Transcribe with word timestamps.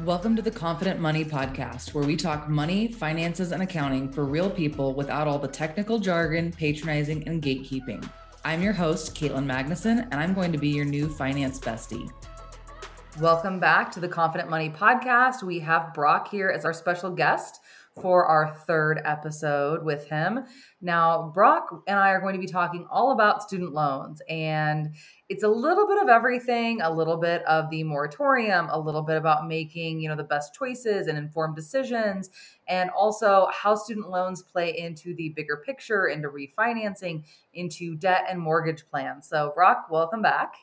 Welcome 0.00 0.34
to 0.34 0.42
the 0.42 0.50
Confident 0.50 0.98
Money 0.98 1.24
Podcast, 1.24 1.94
where 1.94 2.02
we 2.02 2.16
talk 2.16 2.48
money, 2.48 2.90
finances, 2.90 3.52
and 3.52 3.62
accounting 3.62 4.10
for 4.10 4.24
real 4.24 4.50
people 4.50 4.94
without 4.94 5.28
all 5.28 5.38
the 5.38 5.46
technical 5.46 6.00
jargon, 6.00 6.50
patronizing, 6.50 7.28
and 7.28 7.40
gatekeeping. 7.40 8.04
I'm 8.44 8.62
your 8.62 8.72
host, 8.72 9.14
Caitlin 9.14 9.46
Magnuson, 9.46 10.08
and 10.10 10.14
I'm 10.14 10.34
going 10.34 10.50
to 10.50 10.58
be 10.58 10.70
your 10.70 10.86
new 10.86 11.08
finance 11.08 11.60
bestie. 11.60 12.10
Welcome 13.20 13.60
back 13.60 13.92
to 13.92 14.00
the 14.00 14.08
Confident 14.08 14.50
Money 14.50 14.70
Podcast. 14.70 15.44
We 15.44 15.60
have 15.60 15.94
Brock 15.94 16.28
here 16.28 16.48
as 16.48 16.64
our 16.64 16.72
special 16.72 17.10
guest 17.10 17.60
for 18.00 18.24
our 18.24 18.54
third 18.66 19.02
episode 19.04 19.84
with 19.84 20.06
him. 20.08 20.44
Now, 20.80 21.30
Brock 21.34 21.82
and 21.86 21.98
I 21.98 22.10
are 22.10 22.20
going 22.20 22.34
to 22.34 22.40
be 22.40 22.46
talking 22.46 22.86
all 22.90 23.12
about 23.12 23.42
student 23.42 23.72
loans, 23.72 24.22
and 24.28 24.94
it's 25.28 25.42
a 25.42 25.48
little 25.48 25.86
bit 25.86 26.02
of 26.02 26.08
everything, 26.08 26.80
a 26.80 26.90
little 26.90 27.18
bit 27.18 27.42
of 27.44 27.68
the 27.70 27.84
moratorium, 27.84 28.68
a 28.70 28.78
little 28.78 29.02
bit 29.02 29.16
about 29.18 29.46
making, 29.46 30.00
you 30.00 30.08
know, 30.08 30.16
the 30.16 30.24
best 30.24 30.54
choices 30.54 31.06
and 31.06 31.18
informed 31.18 31.54
decisions, 31.54 32.30
and 32.66 32.90
also 32.90 33.48
how 33.52 33.74
student 33.74 34.08
loans 34.08 34.42
play 34.42 34.76
into 34.78 35.14
the 35.14 35.28
bigger 35.30 35.58
picture, 35.58 36.06
into 36.06 36.28
refinancing, 36.28 37.24
into 37.52 37.94
debt 37.96 38.24
and 38.28 38.40
mortgage 38.40 38.88
plans. 38.90 39.28
So, 39.28 39.52
Brock, 39.54 39.88
welcome 39.90 40.22
back. 40.22 40.54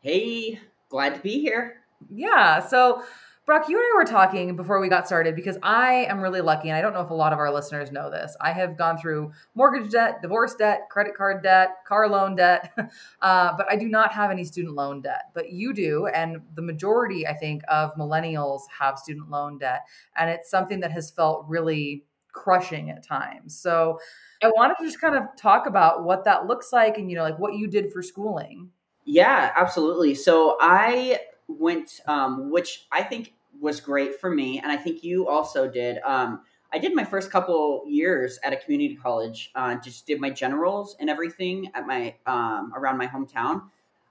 Hey, 0.00 0.60
glad 0.90 1.14
to 1.14 1.20
be 1.20 1.40
here. 1.40 1.80
Yeah. 2.10 2.60
So, 2.60 3.02
Brock, 3.46 3.68
you 3.68 3.76
and 3.76 3.84
I 3.84 3.98
were 3.98 4.10
talking 4.10 4.56
before 4.56 4.80
we 4.80 4.88
got 4.88 5.06
started 5.06 5.36
because 5.36 5.58
I 5.62 6.06
am 6.08 6.22
really 6.22 6.40
lucky, 6.40 6.70
and 6.70 6.78
I 6.78 6.80
don't 6.80 6.94
know 6.94 7.02
if 7.02 7.10
a 7.10 7.14
lot 7.14 7.34
of 7.34 7.38
our 7.38 7.52
listeners 7.52 7.92
know 7.92 8.10
this. 8.10 8.34
I 8.40 8.52
have 8.52 8.78
gone 8.78 8.96
through 8.96 9.32
mortgage 9.54 9.90
debt, 9.90 10.22
divorce 10.22 10.54
debt, 10.54 10.88
credit 10.90 11.14
card 11.14 11.42
debt, 11.42 11.84
car 11.86 12.08
loan 12.08 12.36
debt, 12.36 12.72
uh, 13.20 13.52
but 13.54 13.70
I 13.70 13.76
do 13.76 13.86
not 13.86 14.12
have 14.12 14.30
any 14.30 14.44
student 14.44 14.74
loan 14.74 15.02
debt. 15.02 15.24
But 15.34 15.52
you 15.52 15.74
do, 15.74 16.06
and 16.06 16.38
the 16.54 16.62
majority, 16.62 17.26
I 17.26 17.34
think, 17.34 17.60
of 17.68 17.94
millennials 17.96 18.62
have 18.78 18.98
student 18.98 19.28
loan 19.28 19.58
debt, 19.58 19.82
and 20.16 20.30
it's 20.30 20.48
something 20.48 20.80
that 20.80 20.92
has 20.92 21.10
felt 21.10 21.44
really 21.46 22.02
crushing 22.32 22.88
at 22.88 23.06
times. 23.06 23.54
So 23.54 23.98
I 24.42 24.48
wanted 24.56 24.76
to 24.78 24.86
just 24.86 25.02
kind 25.02 25.16
of 25.16 25.24
talk 25.36 25.66
about 25.66 26.02
what 26.02 26.24
that 26.24 26.46
looks 26.46 26.72
like, 26.72 26.96
and 26.96 27.10
you 27.10 27.16
know, 27.16 27.24
like 27.24 27.38
what 27.38 27.52
you 27.52 27.66
did 27.66 27.92
for 27.92 28.02
schooling. 28.02 28.70
Yeah, 29.04 29.52
absolutely. 29.54 30.14
So 30.14 30.56
I 30.62 31.20
went, 31.46 32.00
um, 32.06 32.50
which 32.50 32.86
I 32.90 33.02
think 33.02 33.34
was 33.60 33.80
great 33.80 34.20
for 34.20 34.30
me, 34.30 34.60
and 34.60 34.70
I 34.70 34.76
think 34.76 35.02
you 35.04 35.28
also 35.28 35.68
did. 35.68 35.98
Um, 36.04 36.40
I 36.72 36.78
did 36.78 36.94
my 36.94 37.04
first 37.04 37.30
couple 37.30 37.84
years 37.86 38.38
at 38.42 38.52
a 38.52 38.56
community 38.56 38.96
college. 38.96 39.50
Uh, 39.54 39.76
just 39.76 40.06
did 40.06 40.20
my 40.20 40.30
generals 40.30 40.96
and 40.98 41.08
everything 41.08 41.70
at 41.74 41.86
my 41.86 42.16
um, 42.26 42.72
around 42.76 42.98
my 42.98 43.06
hometown. 43.06 43.62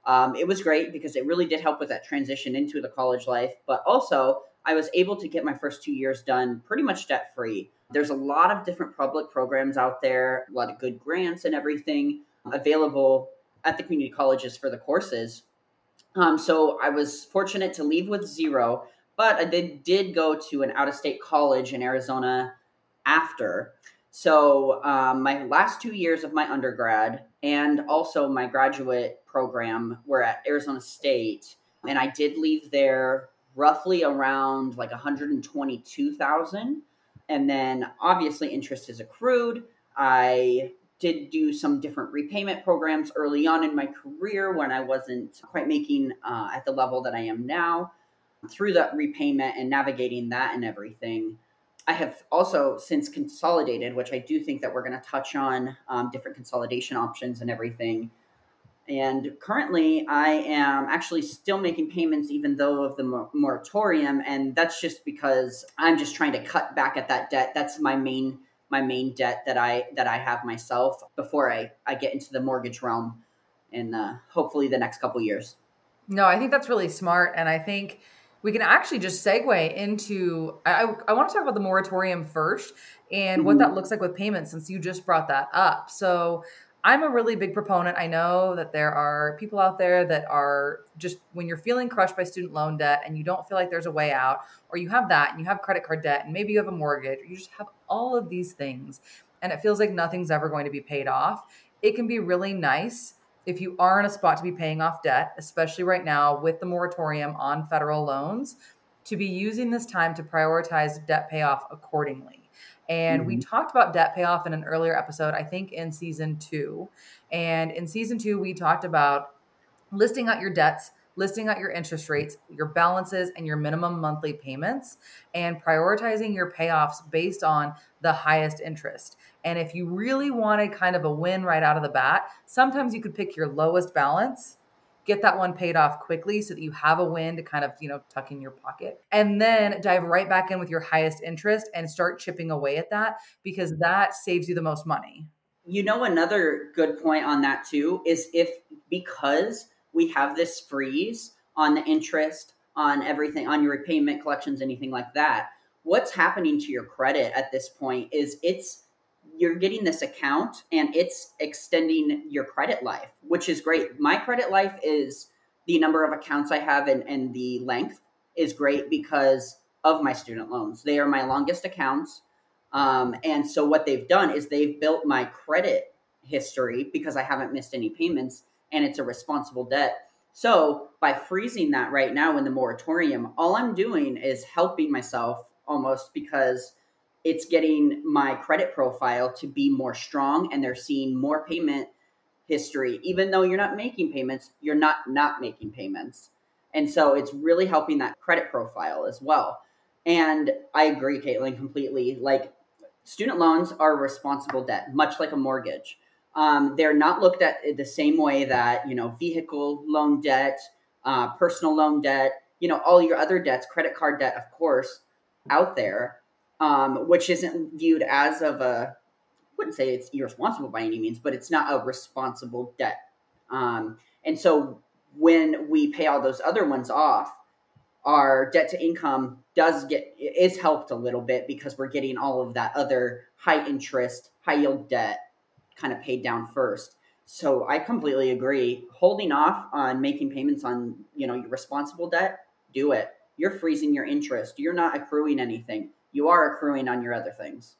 Um, 0.06 0.36
it 0.36 0.48
was 0.48 0.62
great 0.62 0.92
because 0.92 1.16
it 1.16 1.26
really 1.26 1.46
did 1.46 1.62
help 1.62 1.80
with 1.80 1.90
that 1.90 2.06
transition 2.06 2.56
into 2.56 2.82
the 2.82 2.90
college 2.90 3.28
life. 3.28 3.54
But 3.66 3.84
also, 3.86 4.44
I 4.66 4.76
was 4.76 4.90
able 4.94 5.16
to 5.18 5.28
get 5.28 5.44
my 5.44 5.54
first 5.54 5.84
two 5.84 5.94
years 5.94 6.24
done 6.24 6.62
pretty 6.66 6.84
much 6.84 7.08
debt 7.08 7.34
free. 7.36 7.70
There's 7.92 8.10
a 8.10 8.16
lot 8.16 8.52
of 8.52 8.66
different 8.66 8.96
public 8.98 9.30
programs 9.30 9.78
out 9.78 10.02
there, 10.02 10.46
a 10.50 10.54
lot 10.54 10.70
of 10.70 10.80
good 10.80 11.00
grants 11.00 11.46
and 11.46 11.54
everything 11.54 12.22
available 12.52 13.30
at 13.66 13.78
the 13.78 13.84
community 13.84 14.10
colleges 14.10 14.58
for 14.58 14.70
the 14.70 14.78
courses. 14.78 15.44
Um, 16.16 16.38
so 16.38 16.80
I 16.82 16.90
was 16.90 17.26
fortunate 17.26 17.74
to 17.74 17.84
leave 17.84 18.08
with 18.08 18.26
zero, 18.26 18.84
but 19.16 19.36
I 19.36 19.46
did, 19.46 19.84
did 19.84 20.14
go 20.14 20.40
to 20.50 20.64
an 20.64 20.72
out 20.72 20.88
of 20.88 20.96
state 20.96 21.22
college 21.22 21.74
in 21.74 21.82
Arizona 21.84 22.54
after. 23.06 23.74
So 24.12 24.84
um, 24.84 25.24
my 25.24 25.44
last 25.46 25.82
two 25.82 25.96
years 25.96 26.24
of 26.24 26.34
my 26.34 26.50
undergrad 26.52 27.24
and 27.42 27.82
also 27.88 28.28
my 28.28 28.48
graduate 28.48 29.22
program 29.26 29.98
were 30.06 30.24
at 30.24 30.44
Arizona 30.48 30.80
State, 30.80 31.56
and 31.88 31.98
I 31.98 32.08
did 32.08 32.38
leave 32.38 32.72
there 32.72 33.30
roughly 33.56 34.04
around 34.04 34.78
like 34.78 34.92
122,000. 34.92 36.82
And 37.30 37.50
then 37.50 37.88
obviously 38.00 38.50
interest 38.50 38.90
is 38.90 39.00
accrued. 39.00 39.64
I 39.96 40.72
did 41.00 41.30
do 41.30 41.52
some 41.54 41.82
different 41.82 42.12
repayment 42.12 42.64
programs 42.64 43.12
early 43.16 43.46
on 43.48 43.64
in 43.64 43.76
my 43.76 43.88
career 43.88 44.54
when 44.54 44.72
I 44.72 44.80
wasn't 44.80 45.42
quite 45.44 45.68
making 45.68 46.14
uh, 46.24 46.50
at 46.54 46.66
the 46.66 46.72
level 46.72 47.02
that 47.02 47.14
I 47.14 47.20
am 47.20 47.46
now. 47.46 47.92
Through 48.50 48.74
that 48.74 48.96
repayment 48.96 49.56
and 49.58 49.70
navigating 49.70 50.30
that 50.30 50.54
and 50.54 50.66
everything, 50.66 51.38
I 51.88 51.94
have 51.94 52.24
also 52.32 52.78
since 52.78 53.10
consolidated, 53.10 53.94
which 53.94 54.14
I 54.14 54.20
do 54.20 54.40
think 54.40 54.62
that 54.62 54.74
we're 54.74 54.84
going 54.84 55.00
to 55.00 55.06
touch 55.06 55.36
on 55.36 55.76
um, 55.88 56.10
different 56.12 56.36
consolidation 56.36 56.98
options 56.98 57.42
and 57.42 57.50
everything. 57.50 58.10
And 58.88 59.32
currently, 59.40 60.06
I 60.08 60.30
am 60.30 60.86
actually 60.86 61.22
still 61.22 61.58
making 61.58 61.90
payments, 61.90 62.30
even 62.32 62.58
though 62.58 62.84
of 62.84 62.98
the 62.98 63.30
moratorium, 63.34 64.22
and 64.26 64.54
that's 64.56 64.82
just 64.82 65.06
because 65.06 65.66
I'm 65.78 65.98
just 65.98 66.16
trying 66.16 66.34
to 66.34 66.44
cut 66.44 66.76
back 66.76 66.98
at 66.98 67.08
that 67.08 67.30
debt. 67.30 67.54
That's 67.54 67.80
my 67.80 67.96
main 67.96 68.40
my 68.70 68.82
main 68.82 69.14
debt 69.14 69.44
that 69.46 69.58
I 69.58 69.86
that 69.96 70.08
I 70.08 70.18
have 70.18 70.44
myself 70.44 71.02
before 71.16 71.52
I 71.52 71.72
I 71.86 71.96
get 71.96 72.14
into 72.14 72.34
the 72.34 72.42
mortgage 72.42 72.82
realm 72.82 73.24
in 73.72 73.94
uh, 73.94 74.18
hopefully 74.30 74.68
the 74.68 74.78
next 74.78 75.00
couple 75.00 75.22
years. 75.22 75.56
No, 76.10 76.26
I 76.26 76.38
think 76.38 76.52
that's 76.52 76.68
really 76.68 76.90
smart, 76.90 77.34
and 77.38 77.48
I 77.48 77.60
think 77.60 78.02
we 78.44 78.52
can 78.52 78.62
actually 78.62 79.00
just 79.00 79.26
segue 79.26 79.74
into 79.74 80.60
I, 80.66 80.94
I 81.08 81.14
want 81.14 81.30
to 81.30 81.34
talk 81.34 81.42
about 81.42 81.56
the 81.56 81.62
moratorium 81.62 82.24
first 82.24 82.74
and 83.12 83.40
mm-hmm. 83.40 83.48
what 83.48 83.58
that 83.58 83.74
looks 83.74 83.90
like 83.90 84.02
with 84.02 84.16
payments 84.16 84.52
since 84.52 84.70
you 84.70 84.78
just 84.78 85.06
brought 85.06 85.28
that 85.30 85.50
up. 85.54 85.90
So 85.90 86.44
I'm 86.86 87.02
a 87.04 87.10
really 87.10 87.38
big 87.38 87.54
proponent. 87.54 87.98
I 87.98 88.08
know 88.08 88.56
that 88.58 88.74
there 88.74 88.92
are 88.92 89.38
people 89.40 89.58
out 89.58 89.78
there 89.78 90.06
that 90.06 90.26
are 90.30 90.82
just 90.98 91.18
when 91.32 91.48
you're 91.48 91.58
feeling 91.58 91.88
crushed 91.88 92.18
by 92.18 92.26
student 92.26 92.54
loan 92.54 92.76
debt 92.76 93.04
and 93.06 93.18
you 93.18 93.24
don't 93.24 93.48
feel 93.48 93.58
like 93.58 93.70
there's 93.70 93.86
a 93.86 93.92
way 93.92 94.12
out, 94.12 94.40
or 94.70 94.78
you 94.78 94.90
have 94.90 95.08
that 95.08 95.32
and 95.32 95.40
you 95.40 95.46
have 95.46 95.62
credit 95.62 95.84
card 95.84 96.04
debt 96.04 96.26
and 96.26 96.34
maybe 96.34 96.52
you 96.52 96.60
have 96.60 96.68
a 96.68 96.72
mortgage, 96.72 97.20
or 97.22 97.26
you 97.26 97.38
just 97.38 97.52
have 97.58 97.68
all 97.88 98.18
of 98.18 98.30
these 98.30 98.52
things 98.52 99.00
and 99.42 99.54
it 99.54 99.62
feels 99.62 99.80
like 99.80 99.92
nothing's 99.92 100.30
ever 100.30 100.50
going 100.50 100.66
to 100.66 100.72
be 100.72 100.82
paid 100.82 101.08
off. 101.08 101.46
It 101.82 101.96
can 101.96 102.06
be 102.06 102.20
really 102.20 102.54
nice 102.54 103.14
if 103.46 103.60
you 103.60 103.76
are 103.80 104.00
in 104.00 104.06
a 104.06 104.10
spot 104.10 104.38
to 104.38 104.44
be 104.44 104.52
paying 104.52 104.82
off 104.82 105.02
debt, 105.04 105.34
especially 105.38 105.84
right 105.84 106.06
now 106.06 106.40
with 106.42 106.60
the 106.60 106.66
moratorium 106.66 107.36
on 107.36 107.68
federal 107.68 108.04
loans, 108.04 108.58
to 109.06 109.18
be 109.18 109.26
using 109.26 109.70
this 109.70 109.86
time 109.86 110.14
to 110.16 110.24
prioritize 110.24 111.06
debt 111.08 111.30
payoff 111.30 111.66
accordingly. 111.72 112.50
And 112.90 113.22
mm-hmm. 113.22 113.28
we 113.28 113.38
talked 113.38 113.72
about 113.72 113.94
debt 113.94 114.16
payoff 114.16 114.46
in 114.48 114.54
an 114.54 114.64
earlier 114.64 114.98
episode, 114.98 115.34
I 115.34 115.44
think 115.44 115.72
in 115.72 115.92
season 115.92 116.38
two. 116.38 116.90
And 117.32 117.72
in 117.72 117.88
season 117.88 118.18
two, 118.18 118.40
we 118.40 118.54
talked 118.54 118.86
about 118.86 119.36
listing 119.92 120.28
out 120.28 120.42
your 120.42 120.50
debts, 120.50 120.92
listing 121.16 121.48
out 121.48 121.60
your 121.60 121.72
interest 121.72 122.10
rates, 122.10 122.38
your 122.50 122.68
balances, 122.68 123.32
and 123.36 123.46
your 123.46 123.58
minimum 123.58 124.00
monthly 124.00 124.34
payments, 124.34 124.98
and 125.34 125.64
prioritizing 125.64 126.34
your 126.34 126.52
payoffs 126.52 127.10
based 127.12 127.44
on 127.44 127.74
the 128.02 128.14
highest 128.14 128.60
interest. 128.60 129.18
And 129.44 129.60
if 129.60 129.76
you 129.76 129.88
really 129.88 130.32
wanted 130.32 130.72
kind 130.72 130.96
of 130.96 131.06
a 131.06 131.12
win 131.12 131.44
right 131.44 131.64
out 131.64 131.78
of 131.78 131.84
the 131.84 131.90
bat, 131.90 132.28
sometimes 132.46 132.94
you 132.94 133.02
could 133.02 133.14
pick 133.14 133.36
your 133.36 133.48
lowest 133.48 133.94
balance 133.94 134.58
get 135.06 135.22
that 135.22 135.38
one 135.38 135.54
paid 135.54 135.76
off 135.76 136.00
quickly 136.00 136.42
so 136.42 136.54
that 136.54 136.62
you 136.62 136.72
have 136.72 137.00
a 137.00 137.06
win 137.06 137.36
to 137.36 137.44
kind 137.44 137.66
of, 137.66 137.72
you 137.80 137.90
know, 137.90 138.02
tuck 138.10 138.32
in 138.32 138.42
your 138.42 138.52
pocket. 138.52 139.04
And 139.12 139.42
then 139.42 139.82
dive 139.82 140.04
right 140.04 140.30
back 140.30 140.52
in 140.52 140.60
with 140.60 140.70
your 140.70 140.80
highest 140.80 141.22
interest 141.22 141.70
and 141.74 141.90
start 141.90 142.20
chipping 142.20 142.52
away 142.52 142.78
at 142.78 142.90
that 142.92 143.18
because 143.44 143.78
that 143.80 144.14
saves 144.14 144.48
you 144.48 144.56
the 144.56 144.62
most 144.62 144.86
money. 144.86 145.28
You 145.66 145.84
know, 145.84 146.04
another 146.04 146.72
good 146.76 147.02
point 147.02 147.26
on 147.26 147.42
that 147.42 147.66
too 147.70 148.02
is 148.06 148.28
if 148.34 148.50
because 148.90 149.68
we 149.94 150.08
have 150.10 150.36
this 150.36 150.60
freeze 150.60 151.34
on 151.56 151.76
the 151.76 151.84
interest, 151.86 152.54
on 152.76 153.04
everything, 153.04 153.48
on 153.48 153.64
your 153.64 153.74
repayment 153.74 154.22
collections, 154.22 154.62
anything 154.62 154.92
like 154.92 155.14
that, 155.14 155.50
what's 155.84 156.12
happening 156.12 156.60
to 156.60 156.72
your 156.72 156.86
credit 156.86 157.32
at 157.36 157.52
this 157.52 157.70
point 157.70 158.10
is 158.12 158.38
it's 158.42 158.84
you're 159.38 159.56
getting 159.56 159.84
this 159.84 160.02
account 160.02 160.64
and 160.72 160.96
it's 160.96 161.34
extending 161.40 162.24
your 162.30 162.46
credit 162.46 162.84
life, 162.84 163.10
which 163.22 163.50
is 163.50 163.62
great. 163.62 164.00
My 164.00 164.16
credit 164.16 164.52
life 164.52 164.80
is 164.84 165.30
the 165.68 165.80
number 165.80 166.04
of 166.04 166.14
accounts 166.14 166.52
I 166.52 166.60
have 166.60 166.88
and, 166.88 167.08
and 167.08 167.34
the 167.34 167.60
length 167.60 168.02
is 168.36 168.54
great 168.54 168.90
because 168.90 169.58
of 169.84 170.02
my 170.02 170.14
student 170.14 170.50
loans. 170.50 170.84
They 170.84 171.00
are 171.00 171.08
my 171.08 171.24
longest 171.24 171.66
accounts. 171.66 172.22
Um, 172.74 173.16
and 173.24 173.48
so 173.48 173.66
what 173.66 173.86
they've 173.86 174.08
done 174.08 174.30
is 174.30 174.48
they've 174.48 174.80
built 174.80 175.06
my 175.06 175.26
credit 175.26 175.96
history 176.22 176.90
because 176.94 177.18
I 177.18 177.24
haven't 177.24 177.54
missed 177.54 177.74
any 177.74 177.90
payments 177.90 178.44
and 178.74 178.84
it's 178.84 179.00
a 179.00 179.04
responsible 179.04 179.64
debt. 179.64 180.10
So 180.34 180.90
by 181.00 181.14
freezing 181.14 181.72
that 181.72 181.92
right 181.92 182.14
now 182.14 182.38
in 182.38 182.44
the 182.44 182.50
moratorium, 182.50 183.34
all 183.38 183.56
I'm 183.56 183.76
doing 183.76 184.18
is 184.18 184.44
helping 184.44 184.92
myself 184.92 185.46
almost 185.68 186.14
because 186.14 186.74
it's 187.24 187.46
getting 187.46 188.02
my 188.04 188.36
credit 188.36 188.74
profile 188.74 189.32
to 189.34 189.48
be 189.48 189.70
more 189.70 189.94
strong 189.94 190.52
and 190.52 190.64
they're 190.64 190.76
seeing 190.76 191.16
more 191.16 191.46
payment 191.46 191.88
history. 192.48 193.00
Even 193.04 193.32
though 193.32 193.44
you're 193.44 193.58
not 193.58 193.78
making 193.78 194.12
payments 194.12 194.52
you're 194.60 194.76
not 194.76 194.98
not 195.08 195.40
making 195.40 195.72
payments. 195.72 196.32
And 196.74 196.90
so 196.90 197.14
it's 197.14 197.34
really 197.34 197.68
helping 197.68 198.00
that 198.00 198.20
credit 198.20 198.50
profile 198.50 199.06
as 199.06 199.22
well. 199.22 199.60
And 200.06 200.52
i 200.74 200.86
agree 200.86 201.22
caitlin 201.22 201.56
completely. 201.56 202.18
Like 202.20 202.52
student 203.04 203.40
loans 203.40 203.72
are 203.72 203.96
responsible 203.96 204.66
debt 204.66 204.94
much 204.94 205.20
like 205.20 205.32
a 205.32 205.38
mortgage 205.38 206.00
um, 206.36 206.76
they're 206.78 206.94
not 206.96 207.22
looked 207.22 207.42
at 207.42 207.58
the 207.78 207.86
same 207.86 208.18
way 208.18 208.46
that 208.46 208.88
you 208.88 208.96
know 208.96 209.16
vehicle 209.20 209.84
loan 209.88 210.22
debt 210.22 210.60
uh, 211.06 211.30
personal 211.36 211.76
loan 211.76 212.02
debt 212.02 212.44
you 212.64 212.70
know 212.70 212.80
all 212.86 213.02
your 213.02 213.18
other 213.18 213.40
debts, 213.40 213.66
credit 213.66 213.94
card 213.94 214.22
debt, 214.22 214.38
of 214.38 214.50
course, 214.50 215.02
out 215.50 215.76
there, 215.76 216.20
um, 216.62 217.10
which 217.10 217.30
isn't 217.30 217.78
viewed 217.78 218.02
as 218.02 218.42
of 218.42 218.62
a 218.62 218.96
wouldn't 219.58 219.76
say 219.76 219.94
it's 219.94 220.10
irresponsible 220.14 220.70
by 220.70 220.82
any 220.82 220.98
means, 220.98 221.20
but 221.20 221.34
it's 221.34 221.52
not 221.52 221.74
a 221.74 221.86
responsible 221.86 222.74
debt. 222.80 223.00
Um, 223.52 223.98
and 224.24 224.40
so 224.40 224.80
when 225.18 225.70
we 225.70 225.90
pay 225.90 226.08
all 226.08 226.22
those 226.22 226.40
other 226.40 226.66
ones 226.66 226.90
off, 226.90 227.36
our 228.06 228.50
debt 228.50 228.70
to 228.70 228.82
income 228.82 229.40
does 229.56 229.84
get 229.84 230.16
is 230.18 230.58
helped 230.58 230.90
a 230.92 230.96
little 230.96 231.22
bit 231.22 231.48
because 231.48 231.78
we're 231.78 231.88
getting 231.88 232.18
all 232.18 232.42
of 232.42 232.54
that 232.54 232.72
other 232.78 233.26
high 233.36 233.68
interest, 233.68 234.30
high 234.40 234.56
yield 234.56 234.88
debt 234.88 235.20
kind 235.76 235.94
of 235.94 236.02
paid 236.02 236.24
down 236.24 236.48
first. 236.54 236.96
So 237.26 237.68
I 237.68 237.80
completely 237.80 238.32
agree. 238.32 238.86
Holding 238.92 239.32
off 239.32 239.66
on 239.72 240.02
making 240.02 240.32
payments 240.32 240.64
on, 240.64 240.96
you 241.16 241.28
know, 241.28 241.36
your 241.36 241.50
responsible 241.50 242.10
debt, 242.10 242.40
do 242.74 242.92
it. 242.92 243.10
You're 243.38 243.52
freezing 243.52 243.94
your 243.94 244.06
interest. 244.06 244.60
You're 244.60 244.74
not 244.74 244.96
accruing 244.96 245.40
anything. 245.40 245.90
You 246.12 246.28
are 246.30 246.54
accruing 246.54 246.88
on 246.88 247.02
your 247.02 247.14
other 247.14 247.32
things. 247.32 247.76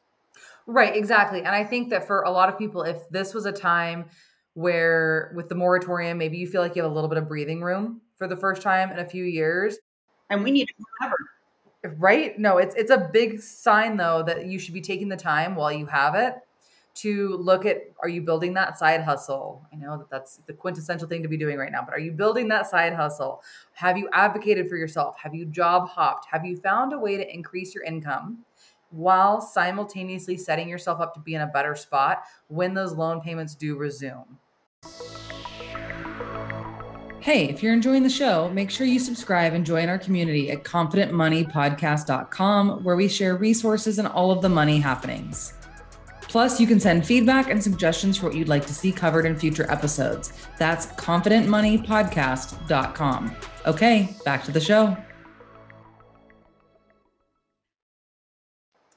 Right, 0.66 0.96
exactly. 0.96 1.40
And 1.40 1.48
I 1.48 1.62
think 1.62 1.90
that 1.90 2.06
for 2.06 2.22
a 2.22 2.30
lot 2.30 2.48
of 2.48 2.58
people, 2.58 2.82
if 2.82 3.08
this 3.10 3.34
was 3.34 3.44
a 3.44 3.52
time 3.52 4.06
where 4.54 5.32
with 5.34 5.48
the 5.48 5.54
moratorium, 5.54 6.18
maybe 6.18 6.38
you 6.38 6.46
feel 6.46 6.62
like 6.62 6.74
you 6.74 6.82
have 6.82 6.90
a 6.90 6.94
little 6.94 7.08
bit 7.08 7.18
of 7.18 7.28
breathing 7.28 7.62
room 7.62 8.00
for 8.16 8.26
the 8.26 8.36
first 8.36 8.62
time 8.62 8.90
in 8.90 8.98
a 8.98 9.04
few 9.04 9.24
years. 9.24 9.78
And 10.30 10.42
we 10.42 10.50
need 10.50 10.68
it 10.70 10.76
forever. 10.98 11.16
Right? 11.98 12.38
No, 12.38 12.56
it's 12.56 12.74
it's 12.76 12.90
a 12.90 13.10
big 13.12 13.40
sign 13.40 13.98
though 13.98 14.22
that 14.22 14.46
you 14.46 14.58
should 14.58 14.72
be 14.72 14.80
taking 14.80 15.10
the 15.10 15.18
time 15.18 15.54
while 15.54 15.70
you 15.70 15.84
have 15.84 16.14
it 16.14 16.34
to 16.94 17.36
look 17.36 17.66
at 17.66 17.82
are 18.00 18.08
you 18.08 18.22
building 18.22 18.54
that 18.54 18.78
side 18.78 19.02
hustle? 19.02 19.66
I 19.72 19.76
know 19.76 19.98
that 19.98 20.10
that's 20.10 20.36
the 20.46 20.52
quintessential 20.52 21.08
thing 21.08 21.22
to 21.22 21.28
be 21.28 21.36
doing 21.36 21.58
right 21.58 21.72
now, 21.72 21.82
but 21.84 21.94
are 21.94 22.00
you 22.00 22.12
building 22.12 22.48
that 22.48 22.68
side 22.68 22.94
hustle? 22.94 23.42
Have 23.72 23.98
you 23.98 24.08
advocated 24.12 24.68
for 24.68 24.76
yourself? 24.76 25.16
Have 25.18 25.34
you 25.34 25.46
job 25.46 25.88
hopped? 25.88 26.26
Have 26.30 26.44
you 26.44 26.56
found 26.56 26.92
a 26.92 26.98
way 26.98 27.16
to 27.16 27.34
increase 27.34 27.74
your 27.74 27.84
income? 27.84 28.44
while 28.94 29.40
simultaneously 29.40 30.36
setting 30.36 30.68
yourself 30.68 31.00
up 31.00 31.14
to 31.14 31.20
be 31.20 31.34
in 31.34 31.40
a 31.40 31.46
better 31.48 31.74
spot 31.74 32.22
when 32.46 32.74
those 32.74 32.92
loan 32.92 33.20
payments 33.20 33.56
do 33.56 33.76
resume. 33.76 34.38
Hey, 37.18 37.48
if 37.48 37.60
you're 37.62 37.72
enjoying 37.72 38.02
the 38.02 38.10
show, 38.10 38.50
make 38.50 38.70
sure 38.70 38.86
you 38.86 38.98
subscribe 38.98 39.54
and 39.54 39.64
join 39.64 39.88
our 39.88 39.98
community 39.98 40.50
at 40.50 40.62
confidentmoneypodcast.com, 40.62 42.84
where 42.84 42.96
we 42.96 43.08
share 43.08 43.36
resources 43.36 43.98
and 43.98 44.06
all 44.06 44.30
of 44.30 44.42
the 44.42 44.50
money 44.50 44.78
happenings. 44.78 45.53
Plus, 46.34 46.58
you 46.58 46.66
can 46.66 46.80
send 46.80 47.06
feedback 47.06 47.48
and 47.48 47.62
suggestions 47.62 48.18
for 48.18 48.26
what 48.26 48.34
you'd 48.34 48.48
like 48.48 48.66
to 48.66 48.74
see 48.74 48.90
covered 48.90 49.24
in 49.24 49.36
future 49.36 49.70
episodes. 49.70 50.32
That's 50.58 50.86
confidentmoneypodcast.com. 50.86 53.36
Okay, 53.68 54.16
back 54.24 54.42
to 54.42 54.50
the 54.50 54.60
show. 54.60 54.96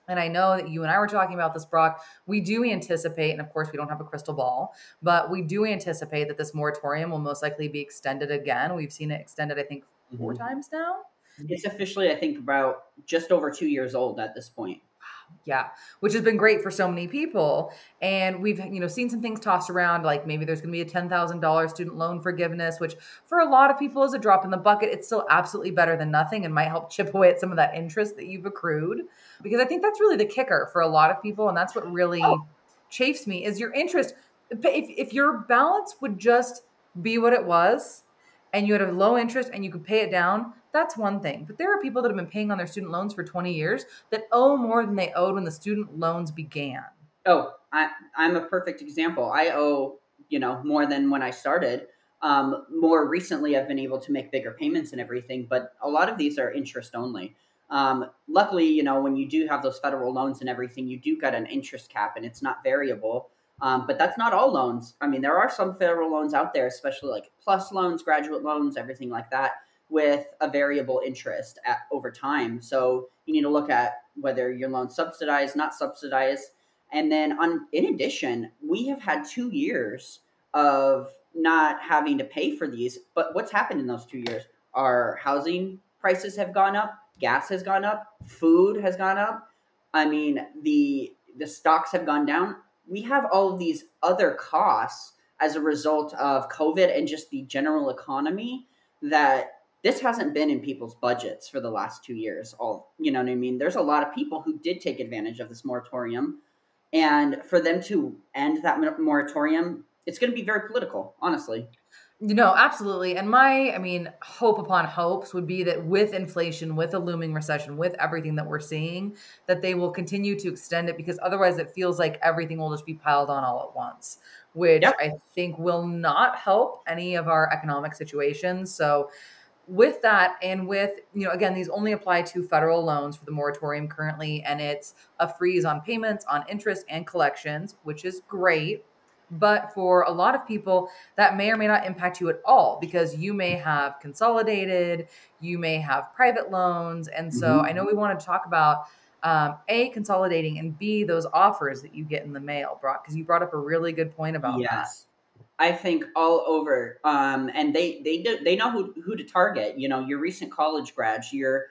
and 0.08 0.20
I 0.20 0.28
know 0.28 0.58
that 0.58 0.70
you 0.70 0.82
and 0.82 0.92
I 0.92 0.98
were 0.98 1.06
talking 1.06 1.36
about 1.36 1.54
this, 1.54 1.66
Brock. 1.66 2.04
We 2.26 2.42
do 2.42 2.64
anticipate, 2.64 3.34
and 3.34 3.42
of 3.42 3.54
course, 3.54 3.70
we 3.72 3.78
don't 3.78 3.90
have 3.90 4.02
a 4.02 4.06
crystal 4.06 4.34
ball, 4.34 4.74
but 5.04 5.30
we 5.30 5.44
do 5.44 5.64
anticipate 5.64 6.28
that 6.30 6.40
this 6.40 6.56
moratorium 6.56 7.12
will 7.12 7.20
most 7.20 7.44
likely 7.44 7.68
be 7.68 7.82
extended 7.82 8.32
again. 8.32 8.74
We've 8.74 8.92
seen 8.92 9.12
it 9.12 9.22
extended, 9.22 9.60
I 9.60 9.64
think, 9.64 9.84
4 10.18 10.34
mm-hmm. 10.34 10.42
times 10.42 10.70
now. 10.74 11.02
It's 11.48 11.66
officially, 11.66 12.10
I 12.10 12.16
think, 12.16 12.40
about 12.40 12.86
just 13.06 13.32
over 13.32 13.52
two 13.52 13.68
years 13.68 13.94
old 13.94 14.20
at 14.20 14.34
this 14.34 14.50
point 14.50 14.82
yeah 15.46 15.68
which 16.00 16.14
has 16.14 16.22
been 16.22 16.38
great 16.38 16.62
for 16.62 16.70
so 16.70 16.88
many 16.88 17.08
people. 17.08 17.74
And 18.02 18.42
we've 18.42 18.60
you 18.60 18.80
know 18.80 18.88
seen 18.88 19.10
some 19.10 19.22
things 19.22 19.40
tossed 19.40 19.70
around 19.70 20.04
like 20.04 20.28
maybe 20.28 20.46
there's 20.46 20.62
going 20.62 20.74
to 20.74 20.84
be 20.84 20.90
a 20.90 20.94
$10000 20.94 21.70
student 21.70 21.98
loan 21.98 22.22
forgiveness 22.22 22.80
which 22.80 22.96
for 23.26 23.40
a 23.40 23.50
lot 23.50 23.72
of 23.72 23.80
people 23.80 24.04
is 24.04 24.14
a 24.14 24.20
drop 24.20 24.46
in 24.46 24.52
the 24.52 24.58
bucket. 24.58 24.90
It's 24.92 25.08
still 25.08 25.26
absolutely 25.30 25.72
better 25.72 25.98
than 25.98 26.12
nothing 26.12 26.46
and 26.46 26.54
might 26.54 26.68
help 26.68 26.92
chip 26.92 27.14
away 27.14 27.30
at 27.30 27.40
some 27.40 27.52
of 27.52 27.58
that 27.58 27.76
interest 27.76 28.16
that 28.18 28.28
you've 28.28 28.46
accrued. 28.46 29.02
Because 29.42 29.60
i 29.62 29.66
think 29.66 29.82
that's 29.82 30.00
really 30.00 30.18
the 30.18 30.26
kicker 30.26 30.70
for 30.72 30.82
a 30.82 30.88
lot 30.88 31.12
of 31.12 31.22
people 31.22 31.48
and 31.48 31.58
that's 31.58 31.76
what 31.76 31.90
really 31.92 32.22
oh. 32.24 32.46
chafes 32.90 33.26
me 33.28 33.46
is 33.46 33.60
your 33.60 33.74
interest. 33.74 34.14
If, 34.50 34.60
if 34.64 35.14
your 35.14 35.40
balance 35.40 35.96
would 36.02 36.20
just 36.20 36.64
be 37.02 37.18
what 37.18 37.34
it 37.34 37.46
was 37.46 38.04
and 38.54 38.68
you 38.68 38.74
had 38.74 38.82
a 38.82 38.92
low 38.92 39.18
interest 39.18 39.50
and 39.54 39.64
you 39.64 39.72
could 39.72 39.84
pay 39.84 40.02
it 40.02 40.12
down 40.12 40.54
that's 40.78 40.96
one 40.96 41.20
thing. 41.20 41.44
But 41.46 41.58
there 41.58 41.76
are 41.76 41.82
people 41.82 42.02
that 42.02 42.10
have 42.10 42.16
been 42.16 42.28
paying 42.28 42.52
on 42.52 42.58
their 42.58 42.68
student 42.68 42.92
loans 42.92 43.14
for 43.14 43.24
20 43.24 43.52
years 43.52 43.86
that 44.12 44.28
owe 44.32 44.56
more 44.56 44.86
than 44.86 44.96
they 44.96 45.12
owed 45.14 45.34
when 45.34 45.44
the 45.44 45.52
student 45.52 45.98
loans 45.98 46.30
began. 46.30 46.84
Oh, 47.26 47.54
I, 47.74 47.90
I'm 48.16 48.36
a 48.36 48.42
perfect 48.42 48.82
example. 48.82 49.32
I 49.32 49.50
owe, 49.50 50.00
you 50.30 50.40
know, 50.40 50.62
more 50.64 50.86
than 50.86 51.10
when 51.10 51.24
I 51.24 51.32
started. 51.32 51.88
Um, 52.22 52.66
more 52.72 53.08
recently, 53.08 53.58
I've 53.58 53.68
been 53.68 53.80
able 53.80 54.00
to 54.00 54.12
make 54.12 54.32
bigger 54.32 54.52
payments 54.52 54.92
and 54.92 55.02
everything, 55.02 55.48
but 55.50 55.74
a 55.82 55.90
lot 55.90 56.10
of 56.10 56.18
these 56.18 56.38
are 56.38 56.52
interest 56.52 56.96
only. 56.96 57.36
Um, 57.70 58.10
luckily, 58.28 58.66
you 58.66 58.84
know, 58.84 59.02
when 59.02 59.16
you 59.16 59.28
do 59.28 59.48
have 59.48 59.62
those 59.64 59.80
federal 59.80 60.14
loans 60.14 60.42
and 60.42 60.50
everything, 60.50 60.88
you 60.88 61.00
do 61.00 61.20
get 61.20 61.34
an 61.36 61.48
interest 61.48 61.90
cap 61.90 62.14
and 62.16 62.26
it's 62.26 62.42
not 62.42 62.64
variable. 62.64 63.30
Um, 63.62 63.88
but 63.88 63.98
that's 63.98 64.18
not 64.18 64.34
all 64.34 64.52
loans. 64.52 64.94
I 65.02 65.08
mean, 65.08 65.22
there 65.22 65.38
are 65.38 65.50
some 65.50 65.76
federal 65.78 66.12
loans 66.12 66.36
out 66.36 66.54
there, 66.54 66.68
especially 66.68 67.10
like 67.10 67.32
plus 67.44 67.72
loans, 67.72 68.04
graduate 68.04 68.44
loans, 68.44 68.78
everything 68.78 69.10
like 69.10 69.32
that, 69.32 69.54
with 69.90 70.26
a 70.42 70.50
variable 70.50 71.02
interest 71.06 71.60
at, 71.66 71.80
over 71.92 72.12
time. 72.12 72.62
So 72.62 73.10
you 73.26 73.34
need 73.34 73.44
to 73.44 73.50
look 73.50 73.70
at 73.70 74.02
whether 74.20 74.52
your 74.52 74.70
loan 74.70 74.90
subsidized, 74.90 75.56
not 75.56 75.74
subsidized. 75.74 76.46
And 76.92 77.12
then 77.12 77.40
on 77.40 77.68
in 77.74 77.94
addition, 77.94 78.52
we 78.66 78.88
have 78.88 79.02
had 79.02 79.26
two 79.26 79.50
years 79.50 80.20
of 80.54 81.12
not 81.36 81.82
having 81.82 82.18
to 82.18 82.24
pay 82.24 82.56
for 82.56 82.68
these. 82.68 83.00
But 83.14 83.36
what's 83.36 83.52
happened 83.52 83.80
in 83.80 83.88
those 83.88 84.06
two 84.06 84.20
years? 84.20 84.44
Our 84.74 85.20
housing 85.22 85.80
prices 86.00 86.36
have 86.38 86.54
gone 86.54 86.76
up, 86.76 86.94
gas 87.20 87.50
has 87.50 87.64
gone 87.64 87.86
up, 87.86 88.16
food 88.26 88.82
has 88.82 88.96
gone 88.96 89.18
up. 89.18 89.50
I 89.94 90.06
mean, 90.06 90.46
the 90.64 91.14
the 91.38 91.48
stocks 91.48 91.92
have 91.92 92.06
gone 92.06 92.26
down. 92.26 92.56
We 92.88 93.02
have 93.04 93.28
all 93.32 93.54
of 93.54 93.60
these 93.60 93.86
other 94.02 94.32
costs 94.32 95.14
as 95.40 95.56
a 95.56 95.62
result 95.62 96.14
of 96.16 96.50
COVID 96.50 96.96
and 96.98 97.08
just 97.08 97.30
the 97.30 97.44
general 97.44 97.90
economy 97.90 98.66
that 99.04 99.57
this 99.84 100.00
hasn't 100.00 100.34
been 100.34 100.50
in 100.50 100.60
people's 100.60 100.96
budgets 100.96 101.48
for 101.48 101.60
the 101.60 101.70
last 101.70 102.04
two 102.04 102.16
years. 102.16 102.54
All 102.60 102.94
you 103.00 103.12
know 103.12 103.22
what 103.22 103.30
I 103.30 103.36
mean? 103.36 103.58
There's 103.58 103.76
a 103.76 103.82
lot 103.82 104.06
of 104.06 104.14
people 104.14 104.42
who 104.42 104.60
did 104.60 104.82
take 104.82 105.00
advantage 105.00 105.40
of 105.40 105.50
this 105.50 105.64
moratorium, 105.64 106.42
and 106.94 107.42
for 107.46 107.60
them 107.60 107.82
to 107.84 108.16
end 108.36 108.64
that 108.64 108.80
moratorium, 109.00 109.86
it's 110.06 110.20
going 110.20 110.32
to 110.32 110.36
be 110.36 110.44
very 110.44 110.68
political, 110.68 111.16
honestly. 111.22 111.68
You 112.20 112.34
know, 112.34 112.56
absolutely. 112.58 113.16
And 113.16 113.30
my, 113.30 113.72
I 113.76 113.78
mean, 113.78 114.12
hope 114.24 114.58
upon 114.58 114.86
hopes 114.86 115.36
would 115.36 115.46
be 115.46 115.62
that 115.64 115.86
with 115.86 116.16
inflation, 116.16 116.76
with 116.76 116.96
a 116.96 117.00
looming 117.00 117.32
recession, 117.32 117.78
with 117.78 117.94
everything 118.00 118.34
that 118.36 118.48
we're 118.48 118.60
seeing, 118.60 119.16
that 119.46 119.62
they 119.62 119.76
will 119.76 119.92
continue 119.92 120.38
to 120.40 120.50
extend 120.50 120.90
it 120.90 120.98
because 120.98 121.20
otherwise 121.22 121.60
it 121.60 121.70
feels 121.70 122.00
like 122.00 122.18
everything 122.24 122.58
will 122.58 122.72
just 122.72 122.88
be 122.88 122.96
piled 122.96 123.30
on 123.30 123.44
all 123.44 123.70
at 123.70 123.76
once, 123.76 124.18
which 124.54 124.82
yep. 124.82 124.96
I 125.00 125.12
think 125.36 125.60
will 125.60 125.86
not 125.86 126.36
help 126.38 126.82
any 126.88 127.14
of 127.14 127.28
our 127.28 127.54
economic 127.54 127.94
situations. 127.94 128.74
So, 128.74 129.12
with 129.68 130.02
that 130.02 130.38
and 130.42 130.66
with 130.66 131.00
you 131.14 131.26
know 131.26 131.32
again 131.32 131.54
these 131.54 131.68
only 131.70 131.92
apply 131.92 132.22
to 132.22 132.42
federal 132.42 132.84
loans 132.84 133.18
for 133.18 133.26
the 133.26 133.32
moratorium 133.32 133.88
currently 133.88 134.42
and 134.44 134.62
it's 134.62 134.96
a 135.20 135.28
freeze 135.28 135.66
on 135.66 135.82
payments 135.82 136.26
on 136.32 136.44
interest 136.48 136.86
and 136.90 137.06
collections 137.06 137.76
which 137.84 138.06
is 138.06 138.22
great 138.30 138.84
but 139.30 139.74
for 139.74 140.04
a 140.04 140.12
lot 140.12 140.34
of 140.34 140.48
people 140.48 140.90
that 141.18 141.36
may 141.36 141.52
or 141.52 141.58
may 141.58 141.68
not 141.68 141.86
impact 141.86 142.22
you 142.22 142.30
at 142.30 142.40
all 142.46 142.78
because 142.80 143.18
you 143.18 143.34
may 143.34 143.52
have 143.52 144.00
consolidated 144.00 145.10
you 145.42 145.58
may 145.58 145.78
have 145.78 146.14
private 146.16 146.50
loans 146.50 147.10
and 147.10 147.34
so 147.34 147.48
mm-hmm. 147.48 147.66
i 147.66 147.72
know 147.74 147.84
we 147.84 147.94
want 147.94 148.18
to 148.18 148.26
talk 148.26 148.46
about 148.46 148.86
um, 149.24 149.56
a 149.68 149.90
consolidating 149.90 150.60
and 150.60 150.80
b 150.80 151.04
those 151.04 151.26
offers 151.34 151.82
that 151.82 151.94
you 151.94 152.06
get 152.06 152.24
in 152.24 152.32
the 152.32 152.40
mail 152.40 152.78
brock 152.80 153.04
because 153.04 153.18
you 153.18 153.26
brought 153.26 153.44
up 153.44 153.54
a 153.54 153.58
really 153.58 153.92
good 153.92 154.16
point 154.16 154.38
about 154.38 154.62
yes. 154.62 155.07
I 155.60 155.72
think 155.72 156.06
all 156.16 156.44
over, 156.48 157.00
um, 157.04 157.50
and 157.54 157.74
they 157.76 158.02
they 158.04 158.20
do, 158.20 158.38
they 158.44 158.56
know 158.56 158.70
who 158.70 158.94
who 159.04 159.16
to 159.16 159.24
target. 159.24 159.80
You 159.80 159.90
know, 159.90 160.02
your 160.02 160.20
recent 160.20 160.52
college 160.52 160.96
grads, 160.96 161.34
your 161.34 161.66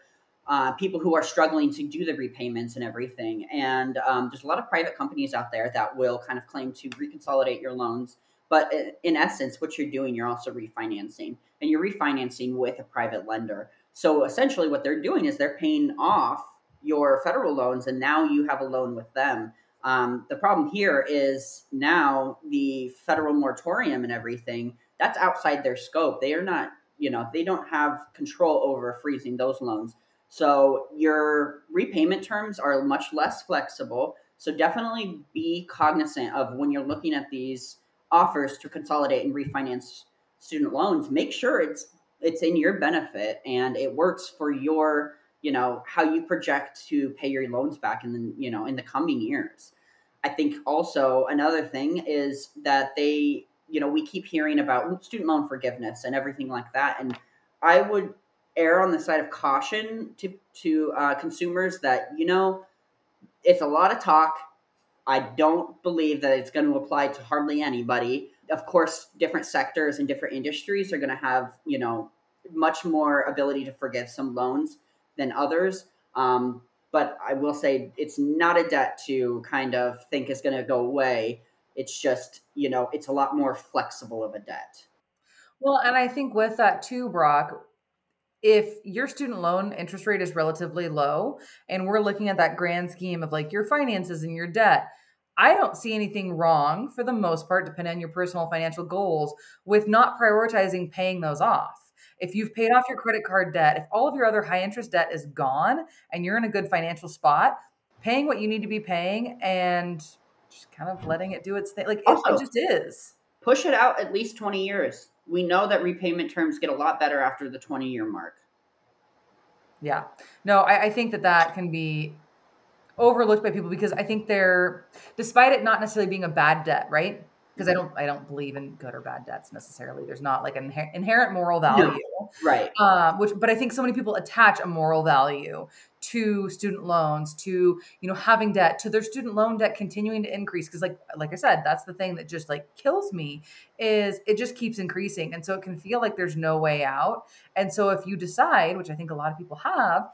uh, 0.48 0.72
people 0.72 1.00
who 1.00 1.14
are 1.14 1.22
struggling 1.22 1.72
to 1.74 1.86
do 1.86 2.04
the 2.04 2.14
repayments 2.14 2.76
and 2.76 2.84
everything. 2.84 3.46
And 3.52 3.98
um, 3.98 4.28
there's 4.30 4.44
a 4.44 4.46
lot 4.46 4.58
of 4.58 4.68
private 4.68 4.96
companies 4.96 5.34
out 5.34 5.50
there 5.50 5.70
that 5.74 5.96
will 5.96 6.18
kind 6.18 6.38
of 6.38 6.46
claim 6.46 6.72
to 6.72 6.88
reconsolidate 6.90 7.60
your 7.60 7.72
loans. 7.72 8.16
But 8.48 8.72
in 9.02 9.16
essence, 9.16 9.60
what 9.60 9.76
you're 9.76 9.90
doing, 9.90 10.14
you're 10.14 10.28
also 10.28 10.52
refinancing, 10.52 11.36
and 11.60 11.68
you're 11.70 11.82
refinancing 11.82 12.54
with 12.54 12.78
a 12.78 12.84
private 12.84 13.26
lender. 13.26 13.70
So 13.92 14.24
essentially, 14.24 14.68
what 14.68 14.84
they're 14.84 15.02
doing 15.02 15.24
is 15.24 15.36
they're 15.36 15.58
paying 15.58 15.96
off 15.98 16.44
your 16.82 17.20
federal 17.24 17.54
loans, 17.54 17.86
and 17.88 17.98
now 17.98 18.24
you 18.24 18.46
have 18.46 18.60
a 18.60 18.64
loan 18.64 18.94
with 18.94 19.12
them. 19.14 19.52
Um, 19.86 20.26
the 20.28 20.34
problem 20.34 20.68
here 20.68 21.06
is 21.08 21.66
now 21.70 22.38
the 22.50 22.88
federal 23.06 23.32
moratorium 23.32 24.02
and 24.02 24.12
everything 24.12 24.76
that's 24.98 25.16
outside 25.16 25.62
their 25.62 25.76
scope. 25.76 26.20
They 26.20 26.34
are 26.34 26.42
not, 26.42 26.70
you 26.98 27.08
know, 27.08 27.28
they 27.32 27.44
don't 27.44 27.68
have 27.68 28.00
control 28.12 28.62
over 28.64 28.98
freezing 29.00 29.36
those 29.36 29.60
loans. 29.60 29.94
So 30.28 30.88
your 30.96 31.62
repayment 31.72 32.24
terms 32.24 32.58
are 32.58 32.82
much 32.82 33.04
less 33.12 33.44
flexible. 33.44 34.16
So 34.38 34.54
definitely 34.54 35.20
be 35.32 35.68
cognizant 35.70 36.34
of 36.34 36.56
when 36.56 36.72
you're 36.72 36.84
looking 36.84 37.14
at 37.14 37.30
these 37.30 37.76
offers 38.10 38.58
to 38.58 38.68
consolidate 38.68 39.24
and 39.24 39.32
refinance 39.32 40.02
student 40.40 40.72
loans. 40.72 41.12
Make 41.12 41.32
sure 41.32 41.60
it's 41.60 41.86
it's 42.20 42.42
in 42.42 42.56
your 42.56 42.80
benefit 42.80 43.40
and 43.46 43.76
it 43.76 43.94
works 43.94 44.32
for 44.36 44.50
your 44.50 45.18
you 45.42 45.52
know 45.52 45.84
how 45.86 46.02
you 46.02 46.22
project 46.22 46.84
to 46.88 47.10
pay 47.10 47.28
your 47.28 47.48
loans 47.48 47.78
back 47.78 48.02
in 48.02 48.12
the 48.12 48.34
you 48.36 48.50
know 48.50 48.66
in 48.66 48.74
the 48.74 48.82
coming 48.82 49.20
years 49.20 49.72
i 50.26 50.28
think 50.28 50.56
also 50.66 51.26
another 51.26 51.64
thing 51.66 52.02
is 52.06 52.50
that 52.64 52.94
they 52.96 53.46
you 53.68 53.80
know 53.80 53.88
we 53.88 54.04
keep 54.06 54.26
hearing 54.26 54.58
about 54.58 55.04
student 55.04 55.28
loan 55.28 55.48
forgiveness 55.48 56.04
and 56.04 56.14
everything 56.14 56.48
like 56.48 56.72
that. 56.72 56.96
And 57.00 57.18
i 57.62 57.80
would 57.80 58.12
err 58.56 58.82
on 58.82 58.90
the 58.90 58.98
side 58.98 59.20
of 59.20 59.30
caution 59.30 60.10
to 60.18 60.32
to 60.62 60.92
uh, 60.96 61.14
consumers 61.14 61.78
that 61.80 62.10
you 62.16 62.26
know 62.26 62.64
it's 63.44 63.62
a 63.62 63.66
lot 63.66 63.92
of 63.92 64.00
talk. 64.00 64.38
I 65.06 65.20
don't 65.20 65.80
believe 65.84 66.20
that 66.22 66.36
it's 66.36 66.50
going 66.50 66.66
to 66.66 66.76
apply 66.76 67.08
to 67.08 67.22
hardly 67.22 67.62
anybody. 67.62 68.30
Of 68.50 68.66
course 68.66 69.08
different 69.18 69.46
sectors 69.46 69.98
and 69.98 70.08
different 70.08 70.34
industries 70.34 70.92
are 70.92 70.98
going 70.98 71.10
to 71.10 71.16
have 71.16 71.52
you 71.64 71.78
know 71.78 72.10
much 72.52 72.84
more 72.84 73.22
ability 73.22 73.64
to 73.64 73.72
forgive 73.72 74.08
some 74.08 74.34
loans 74.34 74.78
than 75.18 75.32
others. 75.32 75.86
Um, 76.14 76.62
but 76.96 77.18
I 77.22 77.34
will 77.34 77.52
say 77.52 77.92
it's 77.98 78.18
not 78.18 78.58
a 78.58 78.66
debt 78.66 78.98
to 79.06 79.42
kind 79.46 79.74
of 79.74 80.02
think 80.06 80.30
is 80.30 80.40
going 80.40 80.56
to 80.56 80.62
go 80.62 80.80
away. 80.80 81.42
It's 81.74 82.00
just, 82.00 82.40
you 82.54 82.70
know, 82.70 82.88
it's 82.90 83.08
a 83.08 83.12
lot 83.12 83.36
more 83.36 83.54
flexible 83.54 84.24
of 84.24 84.32
a 84.32 84.38
debt. 84.38 84.82
Well, 85.60 85.82
and 85.84 85.94
I 85.94 86.08
think 86.08 86.34
with 86.34 86.56
that 86.56 86.80
too, 86.80 87.10
Brock, 87.10 87.66
if 88.40 88.76
your 88.82 89.08
student 89.08 89.42
loan 89.42 89.74
interest 89.74 90.06
rate 90.06 90.22
is 90.22 90.34
relatively 90.34 90.88
low 90.88 91.38
and 91.68 91.84
we're 91.84 92.00
looking 92.00 92.30
at 92.30 92.38
that 92.38 92.56
grand 92.56 92.90
scheme 92.90 93.22
of 93.22 93.30
like 93.30 93.52
your 93.52 93.66
finances 93.66 94.22
and 94.22 94.34
your 94.34 94.46
debt, 94.46 94.86
I 95.36 95.52
don't 95.52 95.76
see 95.76 95.92
anything 95.92 96.32
wrong 96.32 96.88
for 96.88 97.04
the 97.04 97.12
most 97.12 97.46
part, 97.46 97.66
depending 97.66 97.92
on 97.92 98.00
your 98.00 98.08
personal 98.08 98.48
financial 98.48 98.84
goals, 98.84 99.34
with 99.66 99.86
not 99.86 100.18
prioritizing 100.18 100.90
paying 100.90 101.20
those 101.20 101.42
off 101.42 101.85
if 102.18 102.34
you've 102.34 102.54
paid 102.54 102.70
off 102.70 102.84
your 102.88 102.98
credit 102.98 103.24
card 103.24 103.52
debt, 103.52 103.76
if 103.76 103.84
all 103.92 104.08
of 104.08 104.14
your 104.14 104.24
other 104.24 104.42
high 104.42 104.62
interest 104.62 104.92
debt 104.92 105.08
is 105.12 105.26
gone 105.26 105.84
and 106.12 106.24
you're 106.24 106.36
in 106.36 106.44
a 106.44 106.48
good 106.48 106.68
financial 106.68 107.08
spot, 107.08 107.58
paying 108.02 108.26
what 108.26 108.40
you 108.40 108.48
need 108.48 108.62
to 108.62 108.68
be 108.68 108.80
paying 108.80 109.38
and 109.42 110.00
just 110.50 110.70
kind 110.72 110.90
of 110.90 111.04
letting 111.06 111.32
it 111.32 111.44
do 111.44 111.56
its 111.56 111.72
thing. 111.72 111.86
Like 111.86 112.02
also, 112.06 112.34
it, 112.34 112.40
just 112.40 112.52
is. 112.56 113.14
Push 113.40 113.66
it 113.66 113.74
out 113.74 114.00
at 114.00 114.12
least 114.12 114.36
20 114.36 114.64
years. 114.64 115.08
We 115.28 115.42
know 115.42 115.66
that 115.68 115.82
repayment 115.82 116.30
terms 116.30 116.58
get 116.58 116.70
a 116.70 116.74
lot 116.74 117.00
better 117.00 117.20
after 117.20 117.50
the 117.50 117.58
20 117.58 117.88
year 117.88 118.04
mark. 118.04 118.34
Yeah. 119.82 120.04
No, 120.44 120.60
I, 120.60 120.84
I 120.84 120.90
think 120.90 121.10
that 121.12 121.22
that 121.22 121.54
can 121.54 121.70
be 121.70 122.14
overlooked 122.98 123.42
by 123.42 123.50
people 123.50 123.68
because 123.68 123.92
I 123.92 124.02
think 124.02 124.26
they're, 124.26 124.86
despite 125.16 125.52
it 125.52 125.62
not 125.62 125.80
necessarily 125.80 126.08
being 126.08 126.24
a 126.24 126.28
bad 126.28 126.64
debt, 126.64 126.88
right? 126.90 127.22
Because 127.56 127.68
I 127.70 127.72
don't 127.72 127.90
I 127.96 128.04
don't 128.04 128.26
believe 128.28 128.56
in 128.56 128.74
good 128.74 128.94
or 128.94 129.00
bad 129.00 129.24
debts 129.24 129.52
necessarily. 129.52 130.04
There's 130.04 130.20
not 130.20 130.42
like 130.42 130.56
an 130.56 130.72
inherent 130.92 131.32
moral 131.32 131.58
value, 131.58 131.84
no, 131.86 132.30
right? 132.44 132.70
Um, 132.78 133.18
which, 133.18 133.32
but 133.34 133.48
I 133.48 133.54
think 133.54 133.72
so 133.72 133.80
many 133.82 133.94
people 133.94 134.14
attach 134.16 134.60
a 134.60 134.66
moral 134.66 135.02
value 135.02 135.66
to 136.00 136.50
student 136.50 136.84
loans, 136.84 137.34
to 137.34 137.80
you 138.00 138.08
know 138.08 138.14
having 138.14 138.52
debt, 138.52 138.78
to 138.80 138.90
their 138.90 139.02
student 139.02 139.34
loan 139.34 139.56
debt 139.56 139.74
continuing 139.74 140.22
to 140.24 140.34
increase. 140.34 140.68
Because 140.68 140.82
like 140.82 140.98
like 141.16 141.32
I 141.32 141.36
said, 141.36 141.62
that's 141.64 141.84
the 141.84 141.94
thing 141.94 142.16
that 142.16 142.28
just 142.28 142.50
like 142.50 142.76
kills 142.76 143.12
me 143.12 143.42
is 143.78 144.20
it 144.26 144.36
just 144.36 144.54
keeps 144.54 144.78
increasing, 144.78 145.32
and 145.32 145.44
so 145.44 145.54
it 145.54 145.62
can 145.62 145.78
feel 145.78 146.00
like 146.00 146.16
there's 146.16 146.36
no 146.36 146.58
way 146.58 146.84
out. 146.84 147.24
And 147.54 147.72
so 147.72 147.88
if 147.88 148.06
you 148.06 148.16
decide, 148.16 148.76
which 148.76 148.90
I 148.90 148.94
think 148.94 149.10
a 149.10 149.14
lot 149.14 149.32
of 149.32 149.38
people 149.38 149.56
have, 149.64 150.08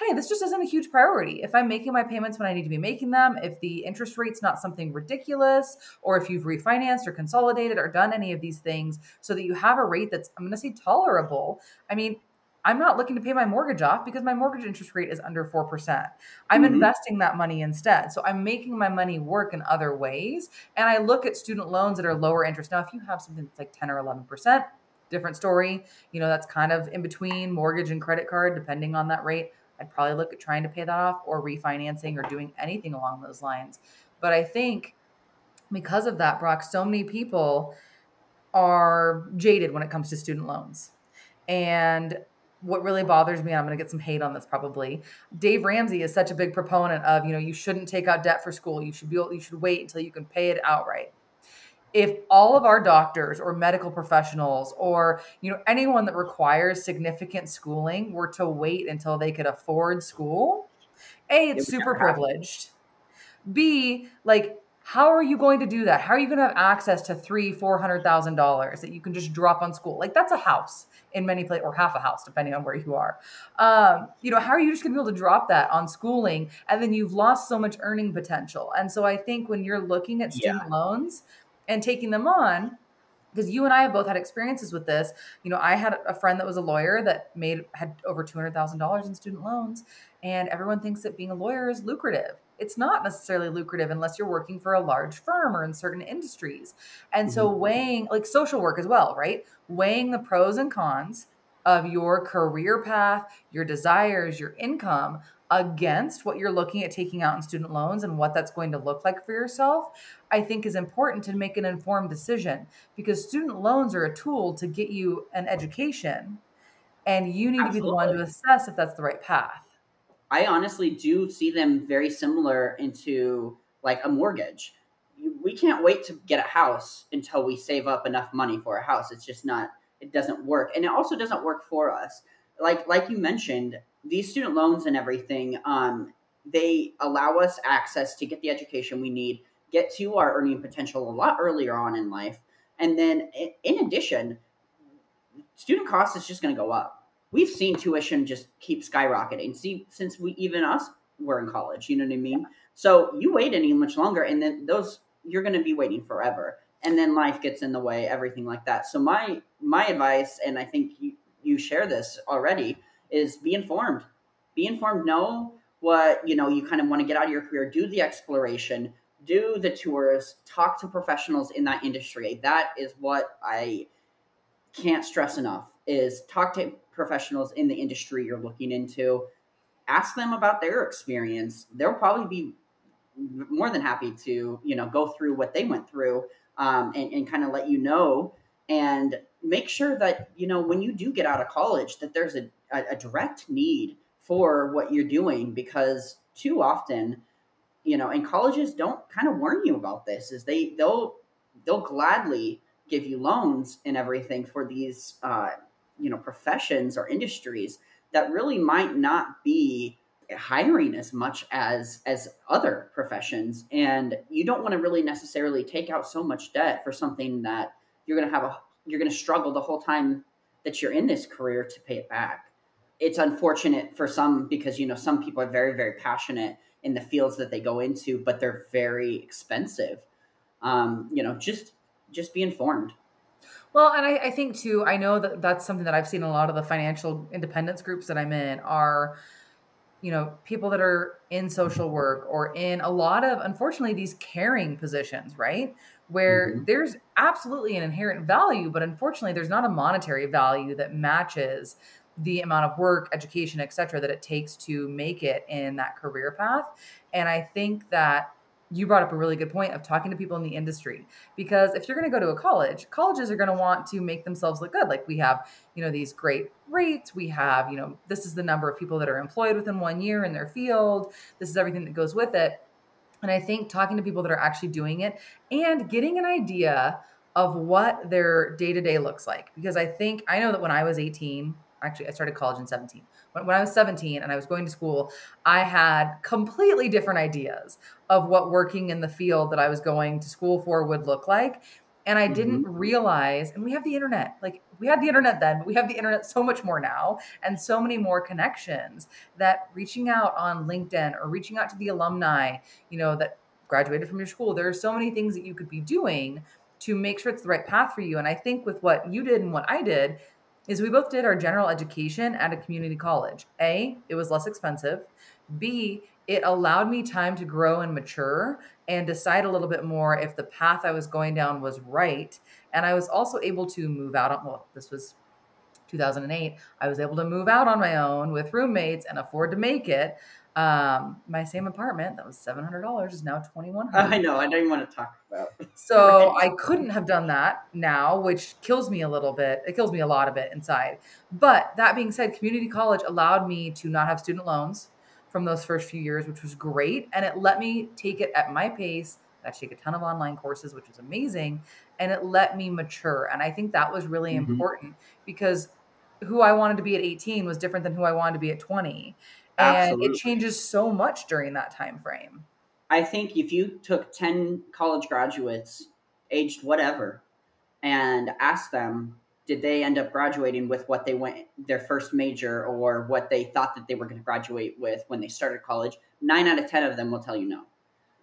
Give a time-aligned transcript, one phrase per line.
[0.00, 1.42] hey, this just isn't a huge priority.
[1.42, 4.16] If I'm making my payments when I need to be making them, if the interest
[4.18, 8.58] rate's not something ridiculous, or if you've refinanced or consolidated or done any of these
[8.58, 11.60] things so that you have a rate that's, I'm going to say tolerable.
[11.90, 12.16] I mean,
[12.64, 15.44] I'm not looking to pay my mortgage off because my mortgage interest rate is under
[15.44, 16.06] 4%.
[16.50, 16.74] I'm mm-hmm.
[16.74, 18.12] investing that money instead.
[18.12, 20.50] So I'm making my money work in other ways.
[20.76, 22.70] And I look at student loans that are lower interest.
[22.70, 24.64] Now, if you have something that's like 10 or 11%,
[25.10, 25.84] different story.
[26.12, 29.50] You know, that's kind of in between mortgage and credit card, depending on that rate.
[29.80, 33.22] I'd probably look at trying to pay that off or refinancing or doing anything along
[33.22, 33.78] those lines.
[34.20, 34.94] But I think
[35.72, 37.74] because of that, Brock, so many people
[38.52, 40.90] are jaded when it comes to student loans.
[41.48, 42.18] And
[42.60, 45.02] what really bothers me, I'm going to get some hate on this probably.
[45.38, 48.44] Dave Ramsey is such a big proponent of, you know, you shouldn't take out debt
[48.44, 48.82] for school.
[48.82, 51.12] You should be able, you should wait until you can pay it outright
[51.92, 57.48] if all of our doctors or medical professionals or you know anyone that requires significant
[57.48, 60.68] schooling were to wait until they could afford school
[61.30, 62.70] a it's super privileged.
[63.52, 66.00] B like how are you going to do that?
[66.00, 69.00] How are you going to have access to three four hundred thousand dollars that you
[69.00, 69.98] can just drop on school?
[69.98, 72.94] Like that's a house in many places or half a house depending on where you
[72.94, 73.18] are.
[73.58, 75.86] Um, you know how are you just going to be able to drop that on
[75.86, 78.72] schooling and then you've lost so much earning potential?
[78.76, 80.76] And so i think when you're looking at student yeah.
[80.76, 81.22] loans
[81.70, 82.76] and taking them on
[83.32, 85.12] because you and I have both had experiences with this.
[85.44, 88.36] You know, I had a friend that was a lawyer that made had over two
[88.36, 89.84] hundred thousand dollars in student loans,
[90.22, 92.36] and everyone thinks that being a lawyer is lucrative.
[92.58, 96.74] It's not necessarily lucrative unless you're working for a large firm or in certain industries.
[97.12, 97.34] And mm-hmm.
[97.34, 99.44] so, weighing like social work as well, right?
[99.68, 101.26] Weighing the pros and cons
[101.64, 107.36] of your career path, your desires, your income against what you're looking at taking out
[107.36, 109.90] in student loans and what that's going to look like for yourself,
[110.30, 112.66] I think is important to make an informed decision
[112.96, 116.38] because student loans are a tool to get you an education
[117.06, 117.80] and you need Absolutely.
[117.80, 119.66] to be the one to assess if that's the right path.
[120.30, 124.74] I honestly do see them very similar into like a mortgage.
[125.42, 128.84] We can't wait to get a house until we save up enough money for a
[128.84, 129.10] house.
[129.10, 130.70] It's just not it doesn't work.
[130.74, 132.22] And it also doesn't work for us.
[132.60, 136.12] Like like you mentioned, these student loans and everything, um,
[136.50, 141.08] they allow us access to get the education we need, get to our earning potential
[141.08, 142.38] a lot earlier on in life.
[142.78, 143.30] And then,
[143.62, 144.38] in addition,
[145.54, 147.08] student cost is just going to go up.
[147.30, 149.54] We've seen tuition just keep skyrocketing.
[149.54, 150.88] See, since we even us
[151.20, 152.46] were in college, you know what I mean.
[152.74, 156.58] So you wait any much longer, and then those you're going to be waiting forever.
[156.82, 158.86] And then life gets in the way, everything like that.
[158.86, 162.78] So my my advice, and I think you you share this already,
[163.10, 164.02] is be informed.
[164.54, 165.06] Be informed.
[165.06, 166.48] Know what you know.
[166.48, 167.70] You kind of want to get out of your career.
[167.70, 168.92] Do the exploration.
[169.26, 170.36] Do the tours.
[170.46, 172.40] Talk to professionals in that industry.
[172.42, 173.86] That is what I
[174.72, 175.66] can't stress enough.
[175.86, 179.26] Is talk to professionals in the industry you're looking into.
[179.88, 181.66] Ask them about their experience.
[181.74, 182.54] They'll probably be
[183.48, 186.24] more than happy to you know go through what they went through
[186.58, 188.34] um, and, and kind of let you know
[188.68, 192.36] and make sure that you know when you do get out of college that there's
[192.36, 197.16] a, a, direct need for what you're doing because too often
[197.84, 201.16] you know and colleges don't kind of warn you about this is they they'll
[201.64, 205.50] they'll gladly give you loans and everything for these uh,
[205.98, 207.78] you know professions or industries
[208.12, 209.96] that really might not be
[210.36, 213.64] hiring as much as as other professions.
[213.72, 217.74] And you don't want to really necessarily take out so much debt for something that
[218.06, 218.56] you're going to have a
[218.90, 220.24] you're going to struggle the whole time
[220.64, 222.46] that you're in this career to pay it back.
[222.98, 227.00] It's unfortunate for some because you know some people are very very passionate in the
[227.00, 229.98] fields that they go into but they're very expensive.
[230.62, 231.72] Um, you know just
[232.10, 232.92] just be informed.
[233.72, 236.28] Well, and I, I, think too, I know that that's something that I've seen a
[236.28, 239.16] lot of the financial independence groups that I'm in are
[240.02, 244.14] you know, people that are in social work or in a lot of, unfortunately, these
[244.14, 245.74] caring positions, right?
[246.08, 246.64] Where mm-hmm.
[246.66, 251.76] there's absolutely an inherent value, but unfortunately, there's not a monetary value that matches
[252.18, 255.96] the amount of work, education, et cetera, that it takes to make it in that
[255.96, 256.64] career path.
[257.12, 258.32] And I think that
[258.70, 261.06] you brought up a really good point of talking to people in the industry.
[261.36, 264.00] Because if you're going to go to a college colleges are going to want to
[264.00, 264.88] make themselves look good.
[264.88, 267.14] Like we have you know these great rates.
[267.14, 270.00] We have you know this is the number of people that are employed within one
[270.00, 271.12] year in their field.
[271.38, 272.60] This is everything that goes with it.
[273.22, 275.18] And i think talking to people that are actually doing it
[275.50, 277.00] and getting an idea
[277.36, 279.54] of what their day-to-day looks like.
[279.54, 282.66] Because i think i know that when i was 18 actually i started college in
[282.66, 285.12] 17 when, when I was 17 and I was going to school,
[285.44, 290.20] I had completely different ideas of what working in the field that I was going
[290.20, 291.62] to school for would look like.
[292.06, 292.76] And I didn't mm-hmm.
[292.76, 295.86] realize, and we have the internet, like we had the internet then, but we have
[295.86, 299.06] the internet so much more now and so many more connections
[299.36, 302.56] that reaching out on LinkedIn or reaching out to the alumni,
[302.88, 305.68] you know, that graduated from your school, there are so many things that you could
[305.68, 306.42] be doing
[306.80, 308.18] to make sure it's the right path for you.
[308.18, 310.18] And I think with what you did and what I did,
[310.70, 313.48] is we both did our general education at a community college.
[313.60, 315.00] A, it was less expensive.
[315.58, 320.16] B, it allowed me time to grow and mature and decide a little bit more
[320.16, 322.38] if the path I was going down was right.
[322.72, 325.16] And I was also able to move out on, well, this was
[325.88, 326.54] 2008.
[326.80, 329.88] I was able to move out on my own with roommates and afford to make
[329.88, 330.18] it.
[330.56, 334.14] Um, my same apartment that was seven hundred dollars is now twenty one hundred.
[334.14, 334.36] I know.
[334.36, 335.48] I don't even want to talk about.
[335.74, 336.50] So right.
[336.50, 339.62] I couldn't have done that now, which kills me a little bit.
[339.66, 340.98] It kills me a lot of it inside.
[341.32, 344.90] But that being said, community college allowed me to not have student loans
[345.30, 348.52] from those first few years, which was great, and it let me take it at
[348.52, 349.18] my pace.
[349.44, 351.62] I take a ton of online courses, which was amazing,
[351.98, 353.30] and it let me mature.
[353.32, 354.52] And I think that was really mm-hmm.
[354.52, 355.68] important because
[356.24, 358.50] who I wanted to be at 18 was different than who I wanted to be
[358.50, 359.16] at 20
[359.60, 362.44] and it changes so much during that time frame.
[362.88, 365.86] I think if you took 10 college graduates
[366.30, 367.22] aged whatever
[367.82, 372.64] and asked them did they end up graduating with what they went their first major
[372.64, 375.96] or what they thought that they were going to graduate with when they started college
[376.20, 377.62] nine out of ten of them will tell you no.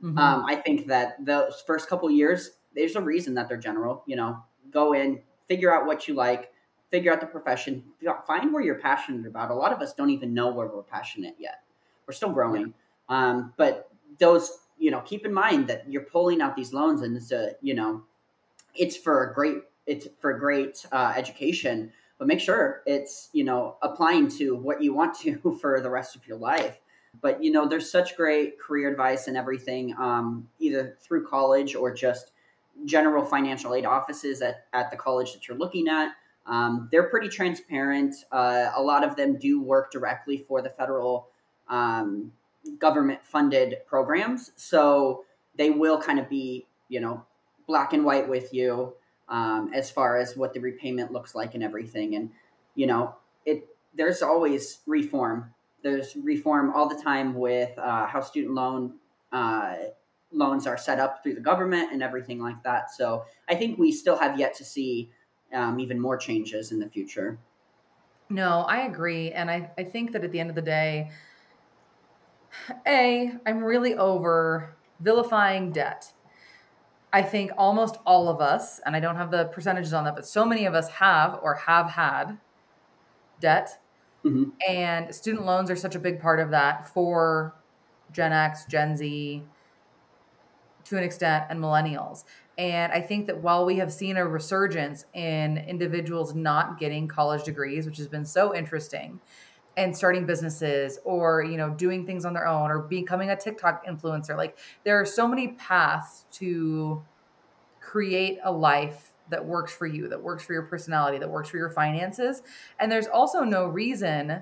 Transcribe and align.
Mm-hmm. 0.03 0.17
um, 0.17 0.45
i 0.47 0.55
think 0.55 0.87
that 0.87 1.17
those 1.25 1.61
first 1.65 1.89
couple 1.89 2.09
years 2.09 2.51
there's 2.75 2.95
a 2.95 3.01
reason 3.01 3.33
that 3.33 3.47
they're 3.49 3.57
general 3.57 4.03
you 4.05 4.15
know. 4.15 4.43
Go 4.69 4.93
in 4.93 5.21
figure 5.47 5.73
out 5.73 5.85
what 5.85 6.07
you 6.07 6.13
like 6.13 6.51
figure 6.91 7.11
out 7.11 7.19
the 7.19 7.27
profession, 7.27 7.83
find 8.25 8.53
where 8.53 8.63
you're 8.63 8.79
passionate 8.79 9.27
about. 9.27 9.51
A 9.51 9.53
lot 9.53 9.73
of 9.73 9.81
us 9.81 9.93
don't 9.93 10.09
even 10.09 10.33
know 10.33 10.51
where 10.51 10.67
we're 10.67 10.83
passionate 10.83 11.35
yet. 11.37 11.61
We're 12.07 12.13
still 12.13 12.31
growing. 12.31 12.73
Um, 13.09 13.53
but 13.57 13.89
those, 14.19 14.59
you 14.77 14.91
know, 14.91 15.01
keep 15.01 15.25
in 15.25 15.33
mind 15.33 15.67
that 15.67 15.89
you're 15.91 16.03
pulling 16.03 16.41
out 16.41 16.55
these 16.55 16.73
loans 16.73 17.01
and 17.01 17.15
it's 17.15 17.31
a, 17.31 17.51
you 17.61 17.73
know, 17.73 18.03
it's 18.75 18.95
for 18.95 19.29
a 19.29 19.33
great, 19.33 19.57
it's 19.85 20.07
for 20.19 20.31
a 20.31 20.39
great 20.39 20.85
uh, 20.91 21.13
education, 21.15 21.91
but 22.17 22.27
make 22.27 22.39
sure 22.39 22.81
it's, 22.85 23.29
you 23.33 23.43
know, 23.43 23.77
applying 23.81 24.29
to 24.29 24.55
what 24.55 24.81
you 24.81 24.93
want 24.93 25.17
to 25.19 25.57
for 25.61 25.81
the 25.81 25.89
rest 25.89 26.15
of 26.15 26.27
your 26.27 26.37
life. 26.37 26.79
But, 27.21 27.43
you 27.43 27.51
know, 27.51 27.67
there's 27.67 27.91
such 27.91 28.15
great 28.15 28.59
career 28.59 28.89
advice 28.89 29.27
and 29.27 29.35
everything, 29.35 29.95
um, 29.97 30.47
either 30.59 30.97
through 31.01 31.25
college 31.27 31.73
or 31.75 31.93
just 31.93 32.31
general 32.85 33.25
financial 33.25 33.73
aid 33.73 33.85
offices 33.85 34.41
at, 34.41 34.65
at 34.73 34.91
the 34.91 34.97
college 34.97 35.33
that 35.33 35.47
you're 35.47 35.57
looking 35.57 35.87
at. 35.87 36.11
Um, 36.47 36.87
they're 36.91 37.09
pretty 37.09 37.27
transparent. 37.29 38.15
Uh, 38.31 38.71
a 38.75 38.81
lot 38.81 39.03
of 39.03 39.15
them 39.15 39.37
do 39.37 39.61
work 39.61 39.91
directly 39.91 40.45
for 40.47 40.61
the 40.61 40.69
federal 40.69 41.27
um, 41.67 42.31
government 42.79 43.19
funded 43.23 43.77
programs. 43.85 44.51
So 44.55 45.25
they 45.55 45.69
will 45.69 46.01
kind 46.01 46.19
of 46.19 46.29
be, 46.29 46.65
you 46.89 46.99
know, 46.99 47.25
black 47.67 47.93
and 47.93 48.05
white 48.05 48.27
with 48.27 48.53
you 48.53 48.93
um, 49.29 49.71
as 49.73 49.91
far 49.91 50.17
as 50.17 50.37
what 50.37 50.53
the 50.53 50.59
repayment 50.59 51.11
looks 51.11 51.35
like 51.35 51.53
and 51.53 51.63
everything. 51.63 52.15
And, 52.15 52.31
you 52.75 52.87
know, 52.87 53.15
it 53.45 53.67
there's 53.93 54.21
always 54.21 54.79
reform. 54.85 55.53
There's 55.83 56.15
reform 56.15 56.73
all 56.73 56.87
the 56.87 57.01
time 57.01 57.33
with 57.33 57.77
uh, 57.77 58.07
how 58.07 58.21
student 58.21 58.53
loan 58.53 58.93
uh, 59.31 59.75
loans 60.31 60.67
are 60.67 60.77
set 60.77 60.99
up 60.99 61.23
through 61.23 61.33
the 61.33 61.41
government 61.41 61.91
and 61.91 62.01
everything 62.01 62.39
like 62.39 62.61
that. 62.63 62.91
So 62.91 63.25
I 63.49 63.55
think 63.55 63.77
we 63.77 63.91
still 63.91 64.17
have 64.17 64.39
yet 64.39 64.55
to 64.55 64.65
see 64.65 65.09
um, 65.53 65.79
even 65.79 65.99
more 65.99 66.17
changes 66.17 66.71
in 66.71 66.79
the 66.79 66.89
future. 66.89 67.37
No, 68.29 68.61
I 68.67 68.81
agree. 68.81 69.31
And 69.31 69.49
I, 69.49 69.71
I 69.77 69.83
think 69.83 70.11
that 70.11 70.23
at 70.23 70.31
the 70.31 70.39
end 70.39 70.49
of 70.49 70.55
the 70.55 70.61
day, 70.61 71.11
A, 72.85 73.31
I'm 73.45 73.63
really 73.63 73.95
over 73.95 74.75
vilifying 74.99 75.71
debt. 75.71 76.13
I 77.13 77.21
think 77.21 77.51
almost 77.57 77.97
all 78.05 78.27
of 78.27 78.41
us, 78.41 78.79
and 78.85 78.95
I 78.95 78.99
don't 78.99 79.15
have 79.15 79.31
the 79.31 79.45
percentages 79.45 79.93
on 79.93 80.03
that, 80.03 80.15
but 80.15 80.27
so 80.27 80.45
many 80.45 80.65
of 80.65 80.73
us 80.73 80.89
have 80.89 81.39
or 81.41 81.55
have 81.55 81.91
had 81.91 82.37
debt. 83.39 83.79
Mm-hmm. 84.25 84.49
And 84.67 85.15
student 85.15 85.45
loans 85.45 85.71
are 85.71 85.75
such 85.75 85.95
a 85.95 85.99
big 85.99 86.19
part 86.19 86.39
of 86.39 86.51
that 86.51 86.89
for 86.93 87.55
Gen 88.11 88.33
X, 88.33 88.65
Gen 88.65 88.97
Z, 88.97 89.43
to 90.85 90.97
an 90.97 91.03
extent, 91.03 91.45
and 91.49 91.59
millennials. 91.61 92.23
And 92.57 92.91
I 92.91 93.01
think 93.01 93.27
that 93.27 93.41
while 93.41 93.65
we 93.65 93.77
have 93.77 93.93
seen 93.93 94.17
a 94.17 94.25
resurgence 94.25 95.05
in 95.13 95.57
individuals 95.57 96.33
not 96.33 96.79
getting 96.79 97.07
college 97.07 97.43
degrees, 97.43 97.85
which 97.85 97.97
has 97.97 98.07
been 98.07 98.25
so 98.25 98.55
interesting, 98.55 99.19
and 99.77 99.95
starting 99.95 100.25
businesses 100.25 100.97
or 101.05 101.43
you 101.43 101.55
know 101.55 101.69
doing 101.69 102.05
things 102.05 102.25
on 102.25 102.33
their 102.33 102.47
own 102.47 102.71
or 102.71 102.79
becoming 102.79 103.29
a 103.29 103.35
TikTok 103.35 103.85
influencer, 103.85 104.35
like 104.35 104.57
there 104.83 104.99
are 104.99 105.05
so 105.05 105.27
many 105.27 105.49
paths 105.49 106.25
to 106.31 107.03
create 107.79 108.39
a 108.43 108.51
life 108.51 109.11
that 109.29 109.45
works 109.45 109.73
for 109.73 109.85
you, 109.85 110.07
that 110.07 110.21
works 110.21 110.43
for 110.43 110.53
your 110.53 110.63
personality, 110.63 111.17
that 111.19 111.29
works 111.29 111.49
for 111.49 111.57
your 111.57 111.69
finances. 111.69 112.41
And 112.79 112.91
there's 112.91 113.07
also 113.07 113.43
no 113.43 113.67
reason 113.67 114.41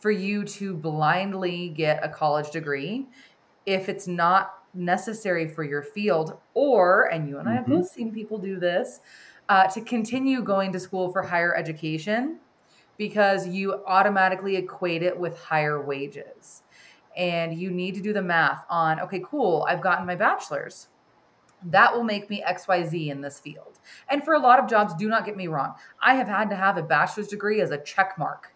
for 0.00 0.10
you 0.10 0.44
to 0.44 0.74
blindly 0.74 1.68
get 1.68 2.04
a 2.04 2.08
college 2.08 2.50
degree 2.50 3.06
if 3.66 3.88
it's 3.88 4.06
not 4.06 4.61
necessary 4.74 5.48
for 5.48 5.64
your 5.64 5.82
field, 5.82 6.40
or, 6.54 7.10
and 7.12 7.28
you 7.28 7.38
and 7.38 7.48
I 7.48 7.54
have 7.54 7.68
Mhm. 7.68 7.68
both 7.68 7.88
seen 7.90 8.12
people 8.12 8.38
do 8.38 8.58
this, 8.58 9.00
uh, 9.48 9.66
to 9.68 9.82
continue 9.82 10.42
going 10.42 10.72
to 10.72 10.80
school 10.80 11.12
for 11.12 11.22
higher 11.22 11.54
education 11.54 12.40
because 12.98 13.48
you 13.48 13.84
automatically 13.86 14.56
equate 14.56 15.02
it 15.02 15.18
with 15.18 15.38
higher 15.38 15.84
wages. 15.84 16.62
And 17.16 17.54
you 17.54 17.70
need 17.70 17.94
to 17.96 18.00
do 18.02 18.12
the 18.12 18.22
math 18.22 18.64
on, 18.70 19.00
okay, 19.00 19.22
cool, 19.24 19.66
I've 19.68 19.82
gotten 19.82 20.06
my 20.06 20.16
bachelor's. 20.16 20.88
That 21.64 21.94
will 21.94 22.02
make 22.04 22.28
me 22.28 22.42
XYZ 22.42 23.10
in 23.10 23.20
this 23.20 23.38
field. 23.40 23.78
And 24.08 24.24
for 24.24 24.34
a 24.34 24.40
lot 24.40 24.58
of 24.58 24.68
jobs, 24.68 24.94
do 24.96 25.08
not 25.08 25.24
get 25.24 25.36
me 25.36 25.46
wrong, 25.46 25.74
I 26.00 26.14
have 26.14 26.28
had 26.28 26.50
to 26.50 26.56
have 26.56 26.76
a 26.76 26.82
bachelor's 26.82 27.28
degree 27.28 27.60
as 27.60 27.70
a 27.70 27.82
check 27.82 28.14
mark 28.18 28.54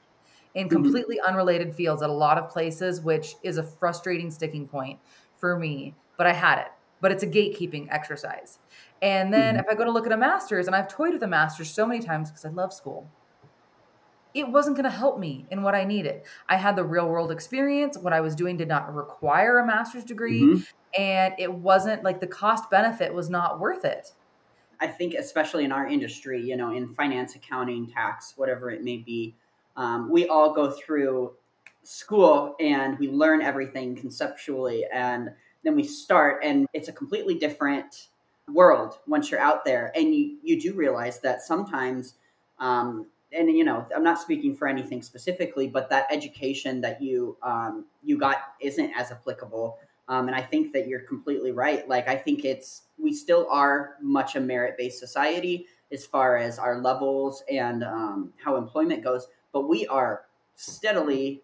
in 0.55 0.71
Mhm. 0.71 1.07
completely 1.09 1.21
unrelated 1.21 1.75
fields 1.75 2.03
at 2.03 2.11
a 2.11 2.15
lot 2.15 2.39
of 2.39 2.51
places, 2.51 3.01
which 3.03 3.37
is 3.45 3.59
a 3.59 3.63
frustrating 3.65 4.31
sticking 4.31 4.69
point 4.69 5.01
for 5.37 5.59
me. 5.59 5.97
But 6.17 6.27
I 6.27 6.33
had 6.33 6.59
it. 6.59 6.69
But 7.01 7.13
it's 7.13 7.23
a 7.23 7.27
gatekeeping 7.27 7.89
exercise. 7.91 8.59
And 9.03 9.33
then 9.33 9.57
Mhm. 9.57 9.61
if 9.61 9.67
I 9.69 9.75
go 9.75 9.85
to 9.85 9.91
look 9.91 10.07
at 10.07 10.13
a 10.13 10.17
master's, 10.17 10.67
and 10.67 10.75
I've 10.75 10.89
toyed 10.89 11.13
with 11.13 11.23
a 11.23 11.27
master's 11.29 11.71
so 11.71 11.87
many 11.87 12.01
times 12.01 12.31
because 12.31 12.45
I 12.45 12.49
love 12.49 12.73
school, 12.73 13.11
it 14.35 14.49
wasn't 14.49 14.77
going 14.77 14.85
to 14.85 14.91
help 14.91 15.19
me 15.19 15.47
in 15.51 15.63
what 15.63 15.75
I 15.75 15.85
needed. 15.85 16.23
I 16.49 16.57
had 16.57 16.77
the 16.77 16.85
real 16.85 17.09
world 17.09 17.31
experience. 17.31 17.97
What 17.97 18.13
I 18.13 18.21
was 18.21 18.35
doing 18.35 18.57
did 18.57 18.69
not 18.69 18.95
require 18.95 19.59
a 19.59 19.67
master's 19.67 20.05
degree. 20.05 20.43
Mhm. 20.43 20.67
And 20.99 21.35
it 21.39 21.53
wasn't 21.53 22.03
like 22.03 22.21
the 22.21 22.27
cost 22.27 22.69
benefit 22.71 23.13
was 23.15 23.31
not 23.31 23.61
worth 23.61 23.85
it. 23.85 24.13
I 24.81 24.89
think, 24.89 25.15
especially 25.15 25.65
in 25.65 25.73
our 25.73 25.87
industry, 25.87 26.41
you 26.43 26.57
know, 26.57 26.71
in 26.71 26.95
finance, 26.95 27.35
accounting, 27.35 27.87
tax, 27.91 28.35
whatever 28.37 28.71
it 28.71 28.85
may 28.85 28.99
be, 28.99 29.35
um, 29.77 30.11
we 30.11 30.29
all 30.29 30.53
go 30.53 30.71
through 30.71 31.35
school 31.83 32.57
and 32.61 32.99
we 32.99 33.09
learn 33.09 33.41
everything 33.41 33.97
conceptually, 33.97 34.85
and 34.93 35.31
then 35.67 35.77
we 35.77 35.85
start, 35.85 36.43
and 36.43 36.67
it's 36.73 36.89
a 36.89 36.93
completely 36.93 37.35
different 37.35 38.09
world 38.53 38.99
once 39.07 39.31
you're 39.31 39.41
out 39.41 39.65
there, 39.65 39.93
and 39.95 40.15
you 40.15 40.39
you 40.43 40.61
do 40.61 40.73
realize 40.75 41.21
that 41.21 41.43
sometimes. 41.43 42.15
Um, 42.59 43.07
and 43.33 43.51
you 43.51 43.65
know, 43.65 43.85
I'm 43.95 44.05
not 44.05 44.21
speaking 44.21 44.57
for 44.57 44.69
anything 44.69 45.03
specifically, 45.03 45.67
but 45.67 45.91
that 45.91 46.07
education 46.11 46.81
that 46.83 47.03
you 47.03 47.37
um, 47.43 47.85
you 48.03 48.17
got 48.17 48.39
isn't 48.61 48.93
as 48.97 49.11
applicable 49.11 49.79
um, 50.09 50.29
and 50.29 50.37
I 50.37 50.43
think 50.43 50.73
that 50.73 50.87
you're 50.87 51.01
completely 51.01 51.51
right. 51.51 51.89
Like, 51.89 52.09
I 52.09 52.17
think 52.17 52.45
it's, 52.45 52.83
we 52.99 53.13
still 53.13 53.47
are 53.51 53.97
much 54.01 54.37
a 54.37 54.41
merit 54.41 54.77
based 54.79 54.99
society 54.99 55.67
as 55.93 56.07
far 56.07 56.37
as 56.37 56.59
our 56.59 56.81
levels 56.81 57.43
and 57.51 57.83
um, 57.83 58.33
how 58.43 58.57
employment 58.57 59.03
goes, 59.03 59.29
but 59.53 59.69
we 59.69 59.87
are 59.87 60.23
steadily 60.55 61.43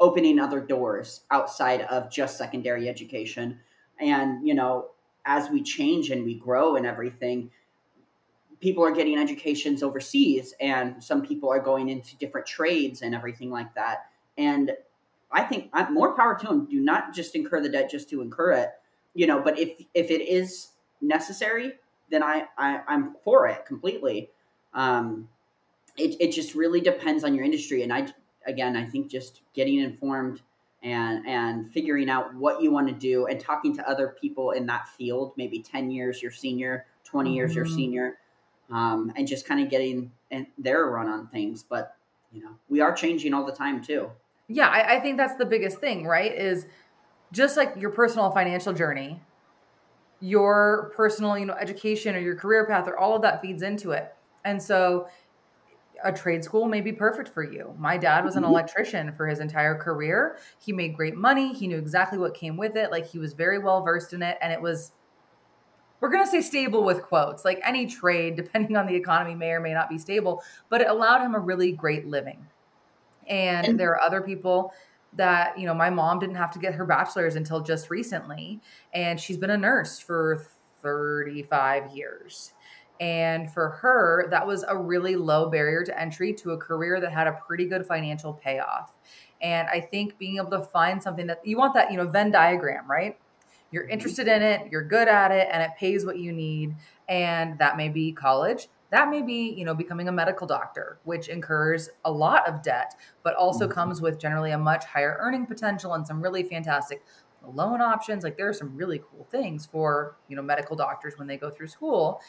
opening 0.00 0.38
other 0.38 0.60
doors 0.60 1.22
outside 1.30 1.82
of 1.82 2.10
just 2.10 2.36
secondary 2.36 2.88
education. 2.88 3.58
And, 4.00 4.46
you 4.46 4.54
know, 4.54 4.90
as 5.24 5.50
we 5.50 5.62
change 5.62 6.10
and 6.10 6.24
we 6.24 6.34
grow 6.34 6.76
and 6.76 6.86
everything, 6.86 7.50
people 8.60 8.84
are 8.84 8.92
getting 8.92 9.18
educations 9.18 9.82
overseas 9.82 10.54
and 10.60 11.02
some 11.02 11.22
people 11.22 11.50
are 11.50 11.60
going 11.60 11.88
into 11.88 12.16
different 12.16 12.46
trades 12.46 13.02
and 13.02 13.14
everything 13.14 13.50
like 13.50 13.74
that. 13.74 14.06
And 14.36 14.72
I 15.34 15.42
think 15.42 15.70
more 15.90 16.14
power 16.16 16.38
to 16.38 16.46
them. 16.46 16.66
Do 16.66 16.80
not 16.80 17.12
just 17.12 17.34
incur 17.34 17.60
the 17.60 17.68
debt 17.68 17.90
just 17.90 18.08
to 18.10 18.22
incur 18.22 18.52
it, 18.52 18.70
you 19.14 19.26
know. 19.26 19.40
But 19.42 19.58
if 19.58 19.84
if 19.92 20.10
it 20.10 20.22
is 20.22 20.68
necessary, 21.00 21.72
then 22.10 22.22
I, 22.22 22.44
I 22.56 22.80
I'm 22.86 23.16
for 23.24 23.48
it 23.48 23.66
completely. 23.66 24.30
Um, 24.72 25.28
it 25.96 26.16
it 26.20 26.32
just 26.32 26.54
really 26.54 26.80
depends 26.80 27.24
on 27.24 27.34
your 27.34 27.44
industry, 27.44 27.82
and 27.82 27.92
I 27.92 28.06
again 28.46 28.76
I 28.76 28.84
think 28.84 29.10
just 29.10 29.42
getting 29.54 29.78
informed 29.80 30.42
and 30.82 31.26
and 31.26 31.72
figuring 31.72 32.10
out 32.10 32.34
what 32.34 32.62
you 32.62 32.70
want 32.70 32.88
to 32.88 32.94
do 32.94 33.26
and 33.26 33.40
talking 33.40 33.74
to 33.76 33.88
other 33.88 34.16
people 34.20 34.50
in 34.52 34.66
that 34.66 34.88
field, 34.88 35.32
maybe 35.36 35.60
ten 35.60 35.90
years 35.90 36.22
your 36.22 36.30
senior, 36.30 36.86
20 37.04 37.34
years 37.34 37.54
your 37.54 37.64
Mhm. 37.64 37.74
senior, 37.74 38.18
um, 38.70 39.12
and 39.16 39.26
just 39.26 39.46
kind 39.46 39.60
of 39.62 39.70
getting 39.70 40.12
their 40.58 40.86
run 40.86 41.08
on 41.08 41.28
things. 41.28 41.62
But 41.62 41.96
you 42.32 42.42
know, 42.42 42.50
we 42.68 42.80
are 42.80 42.92
changing 42.92 43.32
all 43.32 43.44
the 43.46 43.52
time 43.52 43.82
too. 43.82 44.10
Yeah, 44.48 44.68
I, 44.68 44.96
I 44.96 45.00
think 45.00 45.16
that's 45.16 45.36
the 45.36 45.46
biggest 45.46 45.78
thing, 45.78 46.06
right? 46.06 46.32
Is 46.32 46.66
just 47.32 47.56
like 47.56 47.74
your 47.76 47.90
personal 47.90 48.30
financial 48.30 48.72
journey, 48.72 49.20
your 50.20 50.92
personal, 50.94 51.38
you 51.38 51.46
know, 51.46 51.54
education 51.54 52.14
or 52.14 52.18
your 52.18 52.34
career 52.34 52.66
path 52.66 52.88
or 52.88 52.98
all 52.98 53.16
of 53.16 53.22
that 53.22 53.40
feeds 53.40 53.62
into 53.62 53.92
it. 53.92 54.14
And 54.44 54.62
so 54.62 55.08
a 56.04 56.12
trade 56.12 56.44
school 56.44 56.66
may 56.66 56.80
be 56.80 56.92
perfect 56.92 57.28
for 57.28 57.42
you. 57.42 57.74
My 57.78 57.96
dad 57.96 58.24
was 58.24 58.36
an 58.36 58.44
Mhm. 58.44 58.48
electrician 58.48 59.12
for 59.12 59.26
his 59.26 59.40
entire 59.40 59.74
career. 59.74 60.38
He 60.58 60.72
made 60.72 60.94
great 60.94 61.16
money. 61.16 61.52
He 61.52 61.66
knew 61.66 61.78
exactly 61.78 62.18
what 62.18 62.34
came 62.34 62.56
with 62.56 62.76
it. 62.76 62.90
Like 62.90 63.06
he 63.06 63.18
was 63.18 63.32
very 63.32 63.58
well 63.58 63.82
versed 63.82 64.12
in 64.12 64.22
it. 64.22 64.38
And 64.40 64.52
it 64.52 64.60
was, 64.60 64.92
we're 66.00 66.10
going 66.10 66.24
to 66.24 66.30
say 66.30 66.42
stable 66.42 66.84
with 66.84 67.02
quotes. 67.02 67.44
Like 67.44 67.60
any 67.64 67.86
trade, 67.86 68.36
depending 68.42 68.76
on 68.76 68.86
the 68.86 68.94
economy, 68.94 69.34
may 69.34 69.50
or 69.52 69.60
may 69.60 69.72
not 69.72 69.88
be 69.88 69.98
stable, 69.98 70.42
but 70.68 70.80
it 70.80 70.88
allowed 70.88 71.22
him 71.22 71.34
a 71.34 71.40
really 71.40 71.72
great 71.72 72.06
living. 72.06 72.46
And 73.26 73.78
there 73.80 73.90
are 73.92 74.00
other 74.00 74.20
people 74.20 74.72
that, 75.14 75.56
you 75.58 75.66
know, 75.66 75.74
my 75.74 75.90
mom 75.90 76.18
didn't 76.18 76.34
have 76.36 76.50
to 76.52 76.58
get 76.58 76.74
her 76.74 76.84
bachelor's 76.84 77.36
until 77.36 77.60
just 77.60 77.88
recently. 77.88 78.60
And 78.92 79.18
she's 79.18 79.38
been 79.38 79.50
a 79.50 79.56
nurse 79.56 79.98
for 79.98 80.44
35 80.82 81.86
years. 81.92 82.52
And 83.00 83.52
for 83.52 83.70
her, 83.70 84.28
that 84.30 84.46
was 84.46 84.64
a 84.68 84.76
really 84.76 85.16
low 85.16 85.50
barrier 85.50 85.82
to 85.84 86.00
entry 86.00 86.32
to 86.34 86.52
a 86.52 86.56
career 86.56 87.00
that 87.00 87.12
had 87.12 87.26
a 87.26 87.32
pretty 87.32 87.66
good 87.66 87.86
financial 87.86 88.32
payoff. 88.32 88.96
And 89.40 89.68
I 89.68 89.80
think 89.80 90.16
being 90.16 90.36
able 90.36 90.50
to 90.50 90.62
find 90.62 91.02
something 91.02 91.26
that 91.26 91.44
you 91.44 91.58
want 91.58 91.74
that, 91.74 91.90
you 91.90 91.96
know, 91.96 92.06
Venn 92.06 92.30
diagram, 92.30 92.88
right? 92.90 93.18
You're 93.70 93.88
interested 93.88 94.28
in 94.28 94.42
it, 94.42 94.70
you're 94.70 94.84
good 94.84 95.08
at 95.08 95.32
it, 95.32 95.48
and 95.50 95.62
it 95.62 95.70
pays 95.76 96.06
what 96.06 96.18
you 96.18 96.32
need. 96.32 96.76
And 97.08 97.58
that 97.58 97.76
may 97.76 97.88
be 97.88 98.12
college. 98.12 98.68
That 98.90 99.10
may 99.10 99.22
be, 99.22 99.50
you 99.50 99.64
know, 99.64 99.74
becoming 99.74 100.06
a 100.06 100.12
medical 100.12 100.46
doctor, 100.46 101.00
which 101.02 101.28
incurs 101.28 101.88
a 102.04 102.12
lot 102.12 102.48
of 102.48 102.62
debt, 102.62 102.94
but 103.24 103.34
also 103.34 103.66
Mhm. 103.66 103.72
comes 103.72 104.00
with 104.00 104.18
generally 104.20 104.52
a 104.52 104.58
much 104.58 104.84
higher 104.84 105.16
earning 105.18 105.46
potential 105.46 105.94
and 105.94 106.06
some 106.06 106.22
really 106.22 106.44
fantastic 106.44 107.02
loan 107.42 107.80
options. 107.80 108.22
Like 108.24 108.36
there 108.36 108.48
are 108.48 108.52
some 108.54 108.76
really 108.76 109.00
cool 109.00 109.24
things 109.30 109.66
for, 109.66 110.16
you 110.28 110.36
know, 110.36 110.42
medical 110.42 110.76
doctors 110.76 111.18
when 111.18 111.26
they 111.26 111.36
go 111.36 111.50
through 111.50 111.66
school. 111.66 112.20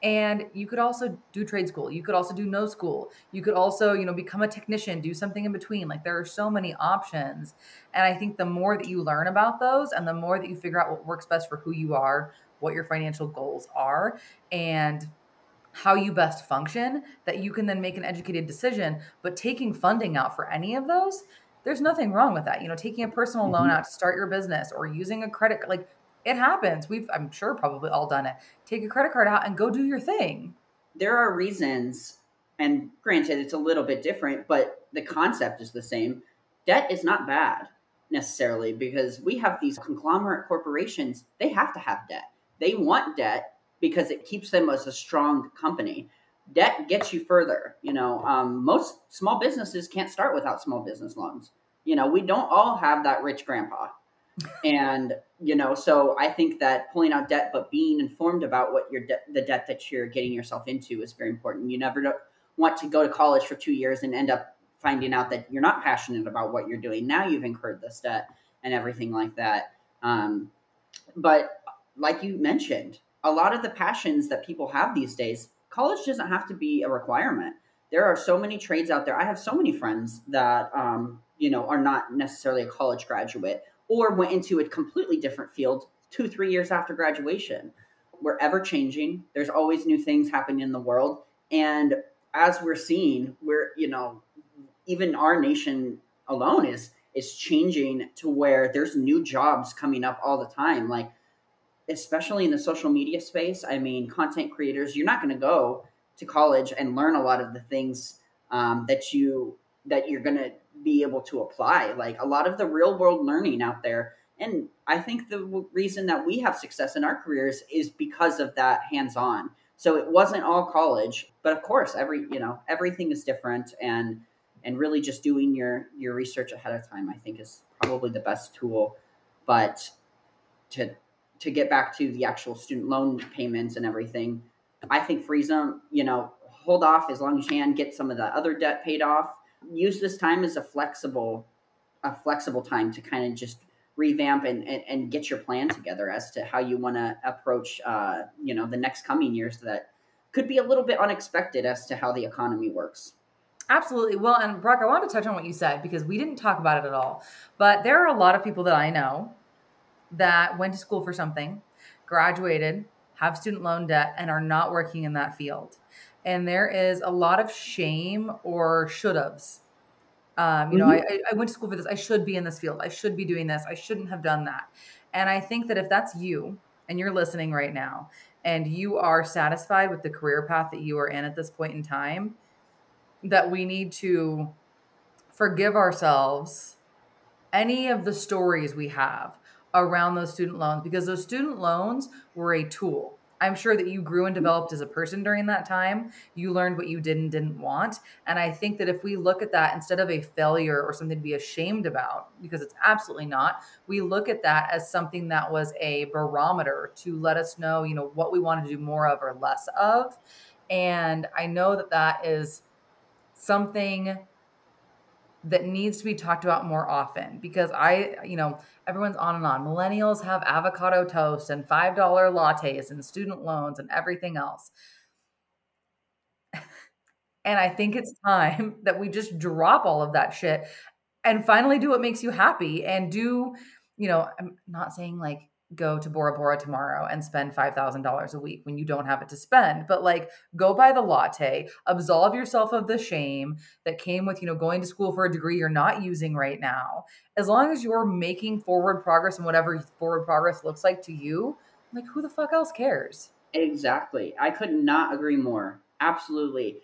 And 0.00 0.46
you 0.52 0.68
could 0.68 0.78
also 0.78 1.20
do 1.32 1.44
trade 1.44 1.66
school. 1.68 1.90
You 1.90 2.04
could 2.04 2.14
also 2.14 2.32
do 2.34 2.46
no 2.46 2.66
school. 2.66 3.10
You 3.32 3.42
could 3.42 3.54
also, 3.54 3.94
you 3.94 4.04
know, 4.04 4.14
become 4.14 4.42
a 4.42 4.48
technician, 4.48 5.00
do 5.00 5.12
something 5.12 5.44
in 5.44 5.50
between. 5.52 5.88
Like 5.88 6.04
there 6.04 6.16
are 6.18 6.24
so 6.24 6.48
many 6.50 6.72
options. 6.74 7.54
And 7.92 8.04
I 8.04 8.14
think 8.14 8.36
the 8.36 8.44
more 8.46 8.76
that 8.78 8.86
you 8.86 9.02
learn 9.02 9.26
about 9.26 9.58
those 9.58 9.90
and 9.92 10.06
the 10.06 10.14
more 10.14 10.38
that 10.38 10.48
you 10.48 10.56
figure 10.56 10.80
out 10.80 10.90
what 10.90 11.04
works 11.06 11.26
best 11.26 11.48
for 11.48 11.56
who 11.58 11.72
you 11.72 11.94
are, 11.94 12.32
what 12.60 12.74
your 12.74 12.84
financial 12.84 13.26
goals 13.26 13.66
are, 13.74 14.20
and 14.52 15.04
how 15.72 15.94
you 15.94 16.12
best 16.12 16.48
function, 16.48 17.04
that 17.24 17.38
you 17.38 17.52
can 17.52 17.66
then 17.66 17.80
make 17.80 17.96
an 17.96 18.04
educated 18.04 18.46
decision. 18.46 19.00
But 19.22 19.36
taking 19.36 19.74
funding 19.74 20.16
out 20.16 20.34
for 20.34 20.50
any 20.50 20.74
of 20.74 20.88
those, 20.88 21.22
there's 21.64 21.80
nothing 21.80 22.12
wrong 22.12 22.34
with 22.34 22.44
that. 22.46 22.62
You 22.62 22.68
know, 22.68 22.76
taking 22.76 23.04
a 23.04 23.08
personal 23.08 23.50
loan 23.50 23.68
Mhm. 23.68 23.70
out 23.70 23.84
to 23.84 23.90
start 23.90 24.16
your 24.16 24.26
business 24.28 24.72
or 24.72 24.86
using 24.86 25.22
a 25.24 25.30
credit 25.30 25.68
like 25.68 25.88
it 26.24 26.36
happens. 26.36 26.88
We've 26.88 27.08
I'm 27.14 27.30
sure 27.30 27.54
probably 27.54 27.90
all 27.90 28.08
done 28.08 28.26
it. 28.26 28.34
Take 28.66 28.84
a 28.84 28.88
credit 28.88 29.12
card 29.12 29.28
out 29.28 29.46
and 29.46 29.56
go 29.56 29.70
do 29.70 29.84
your 29.84 30.00
thing. 30.00 30.54
there 30.96 31.16
are 31.16 31.34
reasons, 31.34 32.18
and 32.58 32.90
granted, 33.02 33.38
it's 33.38 33.52
a 33.52 33.58
little 33.58 33.84
bit 33.84 34.02
different, 34.02 34.48
but 34.48 34.88
the 34.92 35.02
concept 35.02 35.60
is 35.60 35.70
the 35.70 35.82
same. 35.82 36.22
Debt 36.66 36.90
is 36.90 37.04
not 37.04 37.26
bad 37.26 37.68
necessarily 38.10 38.72
because 38.72 39.20
we 39.20 39.38
have 39.38 39.58
these 39.60 39.78
conglomerate 39.78 40.48
corporations, 40.48 41.24
they 41.38 41.48
have 41.48 41.72
to 41.74 41.80
have 41.80 42.08
debt. 42.08 42.30
They 42.60 42.74
want 42.74 43.16
debt 43.16 43.54
because 43.80 44.10
it 44.10 44.24
keeps 44.24 44.50
them 44.50 44.68
as 44.70 44.86
a 44.86 44.92
strong 44.92 45.50
company. 45.50 46.08
Debt 46.54 46.88
gets 46.88 47.12
you 47.12 47.24
further. 47.24 47.76
You 47.82 47.92
know, 47.92 48.24
um, 48.24 48.64
most 48.64 49.00
small 49.10 49.38
businesses 49.38 49.86
can't 49.86 50.10
start 50.10 50.34
without 50.34 50.62
small 50.62 50.80
business 50.80 51.16
loans. 51.16 51.52
You 51.84 51.96
know, 51.96 52.06
we 52.06 52.22
don't 52.22 52.50
all 52.50 52.76
have 52.76 53.04
that 53.04 53.22
rich 53.22 53.46
grandpa. 53.46 53.88
And 54.64 55.14
you 55.40 55.54
know 55.54 55.74
so 55.74 56.16
i 56.18 56.28
think 56.28 56.58
that 56.60 56.92
pulling 56.92 57.12
out 57.12 57.28
debt 57.28 57.50
but 57.52 57.70
being 57.70 58.00
informed 58.00 58.42
about 58.42 58.72
what 58.72 58.90
your 58.90 59.04
de- 59.04 59.18
the 59.32 59.42
debt 59.42 59.66
that 59.66 59.90
you're 59.90 60.06
getting 60.06 60.32
yourself 60.32 60.66
into 60.66 61.02
is 61.02 61.12
very 61.12 61.30
important. 61.30 61.70
You 61.70 61.78
never 61.78 62.14
want 62.56 62.76
to 62.78 62.88
go 62.88 63.02
to 63.02 63.08
college 63.08 63.44
for 63.44 63.54
two 63.54 63.72
years 63.72 64.02
and 64.02 64.14
end 64.14 64.30
up 64.30 64.56
finding 64.80 65.12
out 65.12 65.30
that 65.30 65.46
you're 65.50 65.62
not 65.62 65.82
passionate 65.82 66.26
about 66.26 66.52
what 66.52 66.68
you're 66.68 66.80
doing. 66.80 67.06
Now 67.06 67.26
you've 67.26 67.44
incurred 67.44 67.80
this 67.80 68.00
debt 68.00 68.28
and 68.62 68.74
everything 68.74 69.12
like 69.12 69.34
that. 69.36 69.72
Um, 70.02 70.50
but 71.16 71.62
like 71.96 72.22
you 72.22 72.36
mentioned 72.36 72.98
a 73.24 73.30
lot 73.30 73.54
of 73.54 73.62
the 73.62 73.70
passions 73.70 74.28
that 74.28 74.46
people 74.46 74.68
have 74.68 74.94
these 74.94 75.14
days 75.14 75.48
college 75.70 76.04
doesn't 76.06 76.28
have 76.28 76.46
to 76.48 76.54
be 76.54 76.82
a 76.82 76.88
requirement. 76.88 77.54
There 77.90 78.04
are 78.04 78.16
so 78.16 78.38
many 78.38 78.58
trades 78.58 78.90
out 78.90 79.04
there. 79.06 79.18
I 79.18 79.24
have 79.24 79.38
so 79.38 79.52
many 79.52 79.72
friends 79.72 80.22
that 80.28 80.70
um, 80.74 81.20
you 81.38 81.50
know 81.50 81.66
are 81.66 81.80
not 81.80 82.12
necessarily 82.12 82.62
a 82.62 82.66
college 82.66 83.06
graduate 83.06 83.64
or 83.88 84.14
went 84.14 84.32
into 84.32 84.60
a 84.60 84.68
completely 84.68 85.16
different 85.16 85.52
field 85.52 85.86
two 86.10 86.28
three 86.28 86.50
years 86.50 86.70
after 86.70 86.94
graduation 86.94 87.72
we're 88.20 88.38
ever 88.40 88.60
changing. 88.60 89.24
There's 89.34 89.48
always 89.48 89.86
new 89.86 89.98
things 89.98 90.30
happening 90.30 90.60
in 90.60 90.72
the 90.72 90.80
world. 90.80 91.22
And 91.50 91.96
as 92.34 92.60
we're 92.62 92.76
seeing, 92.76 93.36
we're, 93.42 93.70
you 93.76 93.88
know, 93.88 94.22
even 94.86 95.14
our 95.14 95.40
nation 95.40 95.98
alone 96.26 96.66
is 96.66 96.90
is 97.14 97.34
changing 97.34 98.10
to 98.16 98.28
where 98.28 98.70
there's 98.72 98.94
new 98.94 99.24
jobs 99.24 99.72
coming 99.72 100.04
up 100.04 100.20
all 100.22 100.38
the 100.38 100.54
time. 100.54 100.88
Like 100.88 101.10
especially 101.88 102.44
in 102.44 102.50
the 102.50 102.58
social 102.58 102.90
media 102.90 103.20
space, 103.20 103.64
I 103.68 103.78
mean, 103.78 104.08
content 104.08 104.52
creators, 104.52 104.94
you're 104.94 105.06
not 105.06 105.22
going 105.22 105.34
to 105.34 105.40
go 105.40 105.84
to 106.18 106.26
college 106.26 106.72
and 106.76 106.94
learn 106.94 107.16
a 107.16 107.22
lot 107.22 107.40
of 107.40 107.54
the 107.54 107.60
things 107.60 108.20
um, 108.50 108.84
that 108.88 109.12
you 109.12 109.56
that 109.86 110.08
you're 110.08 110.20
going 110.20 110.36
to 110.36 110.50
be 110.84 111.02
able 111.02 111.20
to 111.22 111.40
apply. 111.40 111.92
Like 111.92 112.20
a 112.20 112.26
lot 112.26 112.48
of 112.48 112.58
the 112.58 112.66
real 112.66 112.98
world 112.98 113.24
learning 113.24 113.62
out 113.62 113.82
there 113.82 114.14
and 114.40 114.68
I 114.86 114.98
think 114.98 115.28
the 115.28 115.44
reason 115.72 116.06
that 116.06 116.24
we 116.24 116.38
have 116.40 116.56
success 116.56 116.96
in 116.96 117.04
our 117.04 117.20
careers 117.22 117.62
is 117.72 117.90
because 117.90 118.40
of 118.40 118.54
that 118.54 118.82
hands 118.90 119.16
on. 119.16 119.50
So 119.76 119.96
it 119.96 120.10
wasn't 120.10 120.44
all 120.44 120.66
college, 120.66 121.32
but 121.42 121.56
of 121.56 121.62
course, 121.62 121.94
every 121.94 122.26
you 122.30 122.40
know 122.40 122.58
everything 122.68 123.12
is 123.12 123.24
different, 123.24 123.74
and 123.80 124.20
and 124.64 124.78
really 124.78 125.00
just 125.00 125.22
doing 125.22 125.54
your 125.54 125.86
your 125.96 126.14
research 126.14 126.52
ahead 126.52 126.74
of 126.74 126.88
time, 126.88 127.08
I 127.08 127.14
think, 127.14 127.40
is 127.40 127.62
probably 127.80 128.10
the 128.10 128.20
best 128.20 128.54
tool. 128.54 128.96
But 129.46 129.88
to 130.70 130.90
to 131.40 131.50
get 131.50 131.70
back 131.70 131.96
to 131.98 132.10
the 132.12 132.24
actual 132.24 132.56
student 132.56 132.88
loan 132.88 133.20
payments 133.34 133.76
and 133.76 133.86
everything, 133.86 134.42
I 134.90 134.98
think 134.98 135.24
freeze 135.24 135.48
them. 135.48 135.82
You 135.92 136.04
know, 136.04 136.32
hold 136.48 136.82
off 136.82 137.08
as 137.10 137.20
long 137.20 137.38
as 137.38 137.44
you 137.44 137.50
can, 137.50 137.74
get 137.74 137.94
some 137.94 138.10
of 138.10 138.16
the 138.16 138.26
other 138.36 138.54
debt 138.54 138.84
paid 138.84 139.00
off. 139.00 139.30
Use 139.72 140.00
this 140.00 140.16
time 140.16 140.44
as 140.44 140.56
a 140.56 140.62
flexible 140.62 141.46
a 142.04 142.14
flexible 142.14 142.62
time 142.62 142.92
to 142.92 143.00
kind 143.00 143.24
of 143.30 143.36
just 143.36 143.58
revamp 143.96 144.44
and, 144.44 144.66
and, 144.68 144.84
and, 144.88 145.10
get 145.10 145.28
your 145.28 145.40
plan 145.40 145.68
together 145.68 146.08
as 146.08 146.30
to 146.30 146.44
how 146.44 146.60
you 146.60 146.78
want 146.78 146.94
to 146.94 147.16
approach 147.24 147.80
uh, 147.84 148.22
you 148.42 148.54
know 148.54 148.66
the 148.66 148.76
next 148.76 149.04
coming 149.04 149.34
years 149.34 149.58
that 149.58 149.90
could 150.30 150.46
be 150.46 150.58
a 150.58 150.62
little 150.62 150.84
bit 150.84 151.00
unexpected 151.00 151.66
as 151.66 151.86
to 151.86 151.96
how 151.96 152.12
the 152.12 152.24
economy 152.24 152.70
works. 152.70 153.14
Absolutely. 153.70 154.16
Well 154.16 154.36
and 154.36 154.62
brock 154.62 154.78
i 154.82 154.86
want 154.86 155.08
to 155.08 155.12
touch 155.12 155.26
on 155.26 155.34
what 155.34 155.44
you 155.44 155.52
said 155.52 155.82
because 155.82 156.04
we 156.04 156.16
didn't 156.18 156.36
talk 156.36 156.60
about 156.60 156.84
it 156.84 156.86
at 156.86 156.94
all. 156.94 157.24
But 157.58 157.82
there 157.82 158.00
are 158.02 158.14
a 158.14 158.18
lot 158.18 158.34
of 158.34 158.44
people 158.44 158.64
that 158.64 158.74
i 158.74 158.90
know 158.90 159.32
that 160.12 160.58
went 160.58 160.72
to 160.72 160.78
school 160.78 161.02
for 161.02 161.12
something 161.12 161.60
graduated 162.06 162.84
have 163.16 163.36
student 163.36 163.62
loan 163.62 163.86
debt 163.86 164.14
and 164.16 164.30
are 164.30 164.40
not 164.40 164.70
working 164.70 165.04
in 165.04 165.12
that 165.12 165.36
field 165.36 165.76
and 166.24 166.46
there 166.46 166.68
is 166.68 167.00
a 167.00 167.10
lot 167.10 167.40
of 167.40 167.50
shame 167.50 168.32
or 168.42 168.88
should 168.88 169.16
haves 169.16 169.60
um, 170.38 170.70
you 170.70 170.78
know, 170.78 170.86
mm-hmm. 170.86 171.12
I, 171.12 171.32
I 171.32 171.34
went 171.34 171.48
to 171.48 171.54
school 171.54 171.68
for 171.68 171.74
this. 171.74 171.84
I 171.84 171.96
should 171.96 172.24
be 172.24 172.36
in 172.36 172.44
this 172.44 172.60
field. 172.60 172.80
I 172.80 172.88
should 172.88 173.16
be 173.16 173.24
doing 173.24 173.48
this. 173.48 173.64
I 173.68 173.74
shouldn't 173.74 174.08
have 174.08 174.22
done 174.22 174.44
that. 174.44 174.68
And 175.12 175.28
I 175.28 175.40
think 175.40 175.66
that 175.66 175.76
if 175.76 175.88
that's 175.88 176.14
you 176.14 176.58
and 176.88 176.96
you're 176.96 177.12
listening 177.12 177.50
right 177.50 177.74
now 177.74 178.08
and 178.44 178.68
you 178.68 178.98
are 178.98 179.24
satisfied 179.24 179.90
with 179.90 180.04
the 180.04 180.10
career 180.10 180.42
path 180.42 180.70
that 180.70 180.80
you 180.80 180.96
are 180.96 181.08
in 181.08 181.24
at 181.24 181.34
this 181.34 181.50
point 181.50 181.74
in 181.74 181.82
time, 181.82 182.36
that 183.24 183.50
we 183.50 183.64
need 183.64 183.90
to 183.90 184.48
forgive 185.32 185.74
ourselves 185.74 186.76
any 187.52 187.88
of 187.88 188.04
the 188.04 188.12
stories 188.12 188.76
we 188.76 188.88
have 188.88 189.36
around 189.74 190.14
those 190.14 190.32
student 190.32 190.58
loans 190.58 190.82
because 190.84 191.06
those 191.06 191.22
student 191.22 191.58
loans 191.58 192.10
were 192.36 192.54
a 192.54 192.62
tool. 192.62 193.17
I'm 193.40 193.54
sure 193.54 193.76
that 193.76 193.86
you 193.86 194.02
grew 194.02 194.26
and 194.26 194.34
developed 194.34 194.72
as 194.72 194.80
a 194.80 194.86
person 194.86 195.22
during 195.22 195.46
that 195.46 195.66
time. 195.66 196.10
You 196.34 196.52
learned 196.52 196.76
what 196.76 196.88
you 196.88 197.00
did 197.00 197.16
and 197.16 197.30
didn't 197.30 197.58
want. 197.58 197.96
And 198.26 198.38
I 198.38 198.50
think 198.50 198.78
that 198.78 198.88
if 198.88 199.02
we 199.02 199.16
look 199.16 199.42
at 199.42 199.52
that 199.52 199.74
instead 199.74 200.00
of 200.00 200.10
a 200.10 200.20
failure 200.20 200.82
or 200.82 200.92
something 200.92 201.18
to 201.18 201.22
be 201.22 201.34
ashamed 201.34 201.86
about, 201.86 202.28
because 202.42 202.62
it's 202.62 202.74
absolutely 202.84 203.26
not, 203.26 203.62
we 203.86 204.00
look 204.00 204.28
at 204.28 204.42
that 204.42 204.70
as 204.72 204.90
something 204.90 205.28
that 205.28 205.50
was 205.50 205.72
a 205.80 206.06
barometer 206.06 206.92
to 206.96 207.18
let 207.18 207.36
us 207.36 207.58
know, 207.58 207.84
you 207.84 207.94
know, 207.94 208.10
what 208.14 208.32
we 208.32 208.40
want 208.40 208.64
to 208.64 208.70
do 208.70 208.78
more 208.78 209.08
of 209.08 209.20
or 209.22 209.36
less 209.40 209.68
of. 209.78 210.18
And 210.70 211.26
I 211.36 211.46
know 211.46 211.76
that 211.76 211.90
that 211.90 212.26
is 212.26 212.62
something 213.34 214.18
that 215.44 215.64
needs 215.64 215.98
to 215.98 216.04
be 216.04 216.14
talked 216.14 216.44
about 216.44 216.66
more 216.66 216.88
often 216.88 217.38
because 217.38 217.70
I, 217.70 218.16
you 218.24 218.36
know, 218.36 218.58
everyone's 218.88 219.16
on 219.16 219.36
and 219.36 219.46
on. 219.46 219.64
Millennials 219.64 220.24
have 220.24 220.42
avocado 220.44 221.04
toast 221.04 221.50
and 221.50 221.68
$5 221.68 221.96
lattes 221.96 222.90
and 222.90 223.04
student 223.04 223.44
loans 223.44 223.78
and 223.78 223.90
everything 223.94 224.36
else. 224.36 224.70
and 227.44 227.58
I 227.58 227.68
think 227.68 227.94
it's 227.94 228.14
time 228.24 228.76
that 228.84 228.98
we 228.98 229.08
just 229.08 229.38
drop 229.38 229.84
all 229.84 230.02
of 230.02 230.14
that 230.14 230.30
shit 230.30 230.64
and 231.24 231.44
finally 231.44 231.78
do 231.78 231.90
what 231.90 232.00
makes 232.00 232.22
you 232.22 232.30
happy 232.30 232.84
and 232.84 233.12
do, 233.12 233.54
you 233.96 234.08
know, 234.08 234.26
I'm 234.40 234.56
not 234.66 234.94
saying 234.94 235.18
like 235.18 235.47
go 235.74 235.98
to 235.98 236.08
Bora 236.08 236.36
Bora 236.36 236.58
tomorrow 236.58 237.06
and 237.10 237.22
spend 237.22 237.54
$5,000 237.54 238.34
a 238.34 238.40
week 238.40 238.60
when 238.64 238.78
you 238.78 238.84
don't 238.84 239.06
have 239.06 239.20
it 239.20 239.28
to 239.28 239.36
spend. 239.36 239.86
But 239.86 240.02
like, 240.02 240.30
go 240.56 240.74
buy 240.74 240.92
the 240.92 241.02
latte, 241.02 241.68
absolve 241.86 242.34
yourself 242.34 242.72
of 242.72 242.86
the 242.86 242.98
shame 242.98 243.56
that 243.84 243.98
came 243.98 244.24
with, 244.24 244.40
you 244.40 244.46
know, 244.46 244.54
going 244.54 244.80
to 244.80 244.86
school 244.86 245.12
for 245.12 245.26
a 245.26 245.32
degree 245.32 245.58
you're 245.58 245.68
not 245.68 246.02
using 246.02 246.34
right 246.34 246.58
now. 246.58 247.04
As 247.36 247.48
long 247.48 247.70
as 247.70 247.84
you're 247.84 248.06
making 248.06 248.60
forward 248.60 249.02
progress 249.02 249.36
and 249.36 249.44
whatever 249.44 249.80
forward 249.98 250.24
progress 250.24 250.64
looks 250.64 250.84
like 250.84 251.02
to 251.02 251.12
you, 251.12 251.56
like, 251.92 252.04
who 252.06 252.22
the 252.22 252.28
fuck 252.28 252.52
else 252.52 252.72
cares? 252.72 253.30
Exactly. 253.54 254.34
I 254.38 254.50
could 254.50 254.72
not 254.72 255.14
agree 255.14 255.36
more. 255.36 255.80
Absolutely. 256.00 256.78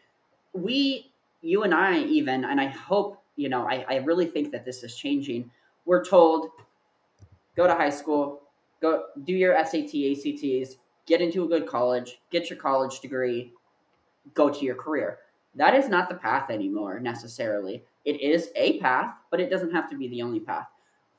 We, 0.53 1.11
you 1.43 1.63
and 1.63 1.75
I, 1.75 1.99
even, 1.99 2.45
and 2.45 2.61
I 2.61 2.67
hope, 2.67 3.23
you 3.37 3.49
know, 3.49 3.67
I, 3.69 3.85
I 3.89 3.97
really 3.97 4.27
think 4.27 4.51
that 4.53 4.65
this 4.65 4.83
is 4.83 4.97
changing. 4.97 5.51
We're 5.85 6.05
told 6.05 6.49
go 7.57 7.67
to 7.67 7.75
high 7.75 7.91
school, 7.91 8.44
go 8.85 9.05
do 9.25 9.33
your 9.33 9.57
SAT, 9.65 9.95
ACTs, 9.95 10.77
get 11.07 11.23
into 11.23 11.45
a 11.45 11.49
good 11.49 11.67
college, 11.67 12.21
get 12.31 12.51
your 12.51 12.59
college 12.59 13.01
degree, 13.01 13.53
go 14.35 14.51
to 14.51 14.65
your 14.65 14.75
career. 14.75 15.19
That 15.55 15.75
is 15.75 15.89
not 15.89 16.09
the 16.09 16.17
path 16.17 16.51
anymore 16.51 17.01
necessarily. 17.01 17.85
It 18.05 18.21
is 18.21 18.51
a 18.57 18.79
path, 18.81 19.15
but 19.31 19.41
it 19.41 19.51
doesn't 19.51 19.73
have 19.73 19.89
to 19.91 19.97
be 19.97 20.09
the 20.09 20.23
only 20.23 20.41
path. 20.41 20.67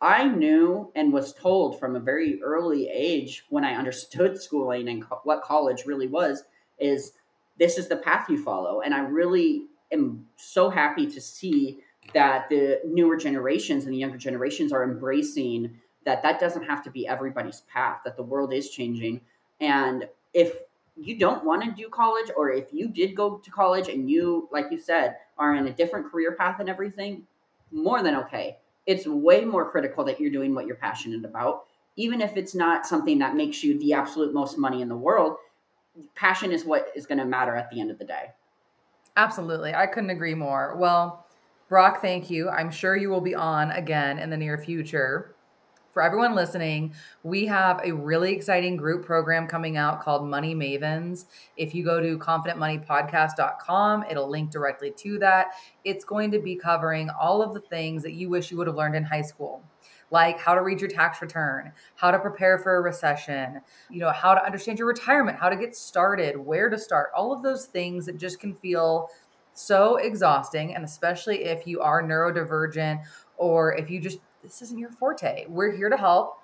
I 0.01 0.27
knew 0.27 0.91
and 0.95 1.11
was 1.11 1.33
told 1.33 1.79
from 1.79 1.95
a 1.95 1.99
very 1.99 2.41
early 2.43 2.87
age 2.89 3.45
when 3.49 3.63
I 3.63 3.75
understood 3.75 4.39
schooling 4.39 4.89
and 4.89 5.03
co- 5.03 5.21
what 5.23 5.41
college 5.41 5.85
really 5.85 6.07
was 6.07 6.43
is 6.77 7.13
this 7.57 7.77
is 7.77 7.87
the 7.87 7.95
path 7.95 8.29
you 8.29 8.37
follow. 8.37 8.81
And 8.81 8.93
I 8.93 8.99
really 8.99 9.63
am 9.91 10.27
so 10.35 10.69
happy 10.69 11.07
to 11.07 11.21
see 11.21 11.79
that 12.13 12.49
the 12.49 12.81
newer 12.85 13.15
generations 13.15 13.85
and 13.85 13.93
the 13.93 13.97
younger 13.97 14.17
generations 14.17 14.71
are 14.71 14.83
embracing 14.83 15.79
that 16.05 16.23
that 16.23 16.39
doesn't 16.39 16.63
have 16.63 16.83
to 16.83 16.91
be 16.91 17.07
everybody's 17.07 17.61
path 17.61 17.99
that 18.05 18.15
the 18.15 18.23
world 18.23 18.53
is 18.53 18.69
changing. 18.69 19.21
And 19.59 20.07
if 20.33 20.55
you 20.95 21.17
don't 21.19 21.43
want 21.43 21.63
to 21.63 21.71
do 21.71 21.89
college 21.89 22.31
or 22.37 22.51
if 22.51 22.71
you 22.71 22.87
did 22.87 23.15
go 23.15 23.37
to 23.37 23.51
college 23.51 23.89
and 23.89 24.09
you 24.09 24.47
like 24.51 24.67
you 24.71 24.79
said 24.79 25.17
are 25.37 25.55
in 25.55 25.67
a 25.67 25.73
different 25.73 26.09
career 26.09 26.33
path 26.33 26.59
and 26.59 26.69
everything 26.69 27.23
more 27.71 28.01
than 28.01 28.15
okay. 28.15 28.57
It's 28.85 29.07
way 29.07 29.43
more 29.43 29.69
critical 29.69 30.03
that 30.05 30.19
you're 30.19 30.31
doing 30.31 30.53
what 30.53 30.67
you're 30.67 30.75
passionate 30.75 31.25
about. 31.25 31.65
Even 31.97 32.21
if 32.21 32.37
it's 32.37 32.53
not 32.53 32.85
something 32.85 33.19
that 33.19 33.35
makes 33.35 33.63
you 33.63 33.79
the 33.79 33.93
absolute 33.93 34.33
most 34.33 34.57
money 34.57 34.81
in 34.81 34.87
the 34.87 34.95
world 34.95 35.37
passion 36.13 36.51
is 36.51 36.65
what 36.65 36.91
is 36.95 37.05
going 37.05 37.17
to 37.17 37.25
matter 37.25 37.55
at 37.55 37.69
the 37.71 37.79
end 37.79 37.89
of 37.89 37.97
the 37.97 38.05
day. 38.05 38.31
Absolutely. 39.15 39.73
I 39.73 39.87
couldn't 39.87 40.09
agree 40.11 40.35
more. 40.35 40.75
Well 40.77 41.25
brock 41.67 42.01
thank 42.01 42.29
you. 42.29 42.47
I'm 42.47 42.69
sure 42.69 42.95
you 42.95 43.09
will 43.09 43.21
be 43.21 43.35
on 43.35 43.71
again 43.71 44.19
in 44.19 44.29
the 44.29 44.37
near 44.37 44.57
future 44.57 45.34
for 45.95 46.01
everyone 46.01 46.35
listening, 46.35 46.93
we 47.23 47.45
have 47.45 47.79
a 47.81 47.93
really 47.93 48.33
exciting 48.33 48.75
group 48.75 49.05
program 49.05 49.47
coming 49.47 49.77
out 49.77 50.01
called 50.01 50.27
Money 50.27 50.53
Mavens. 50.53 51.23
If 51.55 51.73
you 51.73 51.85
go 51.85 52.01
to 52.01 52.19
confidentmoneypodcast.com, 52.19 54.03
it'll 54.11 54.29
link 54.29 54.51
directly 54.51 54.91
to 54.97 55.17
that. 55.19 55.53
It's 55.85 56.03
going 56.03 56.31
to 56.31 56.39
be 56.39 56.57
covering 56.57 57.09
all 57.09 57.41
of 57.41 57.53
the 57.53 57.61
things 57.61 58.03
that 58.03 58.11
you 58.11 58.27
wish 58.27 58.51
you 58.51 58.57
would 58.57 58.67
have 58.67 58.75
learned 58.75 58.97
in 58.97 59.05
high 59.05 59.21
school 59.21 59.63
like 60.11 60.39
how 60.39 60.53
to 60.53 60.61
read 60.61 60.79
your 60.79 60.89
tax 60.89 61.21
return, 61.21 61.71
how 61.95 62.11
to 62.11 62.19
prepare 62.19 62.59
for 62.59 62.75
a 62.75 62.81
recession, 62.81 63.59
you 63.89 63.99
know, 63.99 64.11
how 64.11 64.35
to 64.35 64.45
understand 64.45 64.77
your 64.77 64.87
retirement, 64.87 65.37
how 65.39 65.49
to 65.49 65.55
get 65.55 65.75
started, 65.75 66.37
where 66.37 66.69
to 66.69 66.77
start, 66.77 67.09
all 67.15 67.33
of 67.33 67.41
those 67.41 67.65
things 67.65 68.05
that 68.05 68.17
just 68.17 68.39
can 68.39 68.53
feel 68.53 69.09
so 69.55 69.95
exhausting. 69.95 70.75
And 70.75 70.85
especially 70.85 71.45
if 71.45 71.65
you 71.65 71.81
are 71.81 72.03
neurodivergent 72.03 73.03
or 73.37 73.73
if 73.75 73.89
you 73.89 73.99
just 73.99 74.19
this 74.45 74.61
isn't 74.61 74.77
your 74.77 74.91
forte. 74.91 75.45
We're 75.47 75.75
here 75.75 75.89
to 75.89 75.97
help 75.97 76.39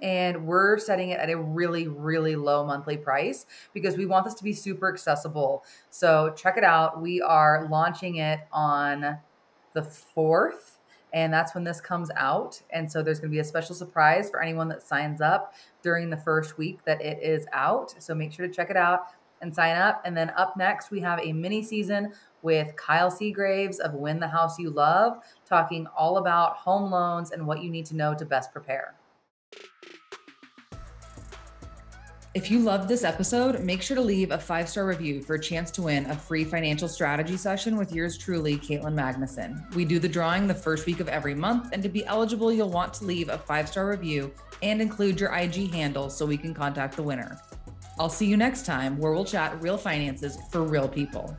and 0.00 0.46
we're 0.46 0.78
setting 0.78 1.10
it 1.10 1.20
at 1.20 1.30
a 1.30 1.36
really 1.36 1.86
really 1.86 2.34
low 2.34 2.66
monthly 2.66 2.96
price 2.96 3.46
because 3.72 3.96
we 3.96 4.04
want 4.04 4.24
this 4.24 4.34
to 4.34 4.44
be 4.44 4.52
super 4.52 4.92
accessible. 4.92 5.64
So 5.90 6.34
check 6.36 6.56
it 6.56 6.64
out. 6.64 7.00
We 7.00 7.20
are 7.20 7.68
launching 7.70 8.16
it 8.16 8.40
on 8.52 9.18
the 9.74 9.82
4th 9.82 10.78
and 11.14 11.32
that's 11.32 11.54
when 11.54 11.64
this 11.64 11.80
comes 11.80 12.10
out. 12.16 12.60
And 12.70 12.90
so 12.90 13.02
there's 13.02 13.20
going 13.20 13.30
to 13.30 13.34
be 13.34 13.40
a 13.40 13.44
special 13.44 13.74
surprise 13.74 14.30
for 14.30 14.42
anyone 14.42 14.68
that 14.68 14.82
signs 14.82 15.20
up 15.20 15.54
during 15.82 16.08
the 16.08 16.16
first 16.16 16.56
week 16.56 16.84
that 16.84 17.02
it 17.02 17.22
is 17.22 17.46
out. 17.52 17.94
So 17.98 18.14
make 18.14 18.32
sure 18.32 18.46
to 18.46 18.52
check 18.52 18.70
it 18.70 18.76
out 18.76 19.08
and 19.42 19.54
sign 19.54 19.76
up. 19.76 20.00
And 20.04 20.16
then 20.16 20.30
up 20.36 20.56
next 20.56 20.90
we 20.90 21.00
have 21.00 21.20
a 21.20 21.32
mini 21.32 21.62
season 21.62 22.12
with 22.42 22.74
Kyle 22.76 23.10
Seagraves 23.10 23.78
of 23.78 23.94
Win 23.94 24.18
the 24.20 24.28
House 24.28 24.58
You 24.58 24.70
Love, 24.70 25.18
talking 25.52 25.86
all 25.94 26.16
about 26.16 26.56
home 26.56 26.90
loans 26.90 27.32
and 27.32 27.46
what 27.46 27.62
you 27.62 27.68
need 27.68 27.84
to 27.84 27.94
know 27.94 28.14
to 28.14 28.24
best 28.24 28.52
prepare. 28.52 28.94
If 32.34 32.50
you 32.50 32.60
loved 32.60 32.88
this 32.88 33.04
episode, 33.04 33.62
make 33.62 33.82
sure 33.82 33.94
to 33.94 34.00
leave 34.00 34.30
a 34.30 34.38
five 34.38 34.66
star 34.66 34.86
review 34.86 35.20
for 35.20 35.34
a 35.34 35.40
chance 35.40 35.70
to 35.72 35.82
win 35.82 36.06
a 36.06 36.16
free 36.16 36.44
financial 36.44 36.88
strategy 36.88 37.36
session 37.36 37.76
with 37.76 37.92
yours 37.92 38.16
truly, 38.16 38.56
Caitlin 38.56 38.94
Magnuson. 38.94 39.74
We 39.74 39.84
do 39.84 39.98
the 39.98 40.08
drawing 40.08 40.46
the 40.46 40.54
first 40.54 40.86
week 40.86 41.00
of 41.00 41.10
every 41.10 41.34
month, 41.34 41.68
and 41.74 41.82
to 41.82 41.90
be 41.90 42.06
eligible, 42.06 42.50
you'll 42.50 42.70
want 42.70 42.94
to 42.94 43.04
leave 43.04 43.28
a 43.28 43.36
five 43.36 43.68
star 43.68 43.86
review 43.86 44.32
and 44.62 44.80
include 44.80 45.20
your 45.20 45.34
IG 45.34 45.70
handle 45.74 46.08
so 46.08 46.24
we 46.24 46.38
can 46.38 46.54
contact 46.54 46.96
the 46.96 47.02
winner. 47.02 47.38
I'll 47.98 48.08
see 48.08 48.26
you 48.26 48.38
next 48.38 48.64
time 48.64 48.96
where 48.96 49.12
we'll 49.12 49.26
chat 49.26 49.60
real 49.60 49.76
finances 49.76 50.38
for 50.50 50.62
real 50.62 50.88
people. 50.88 51.36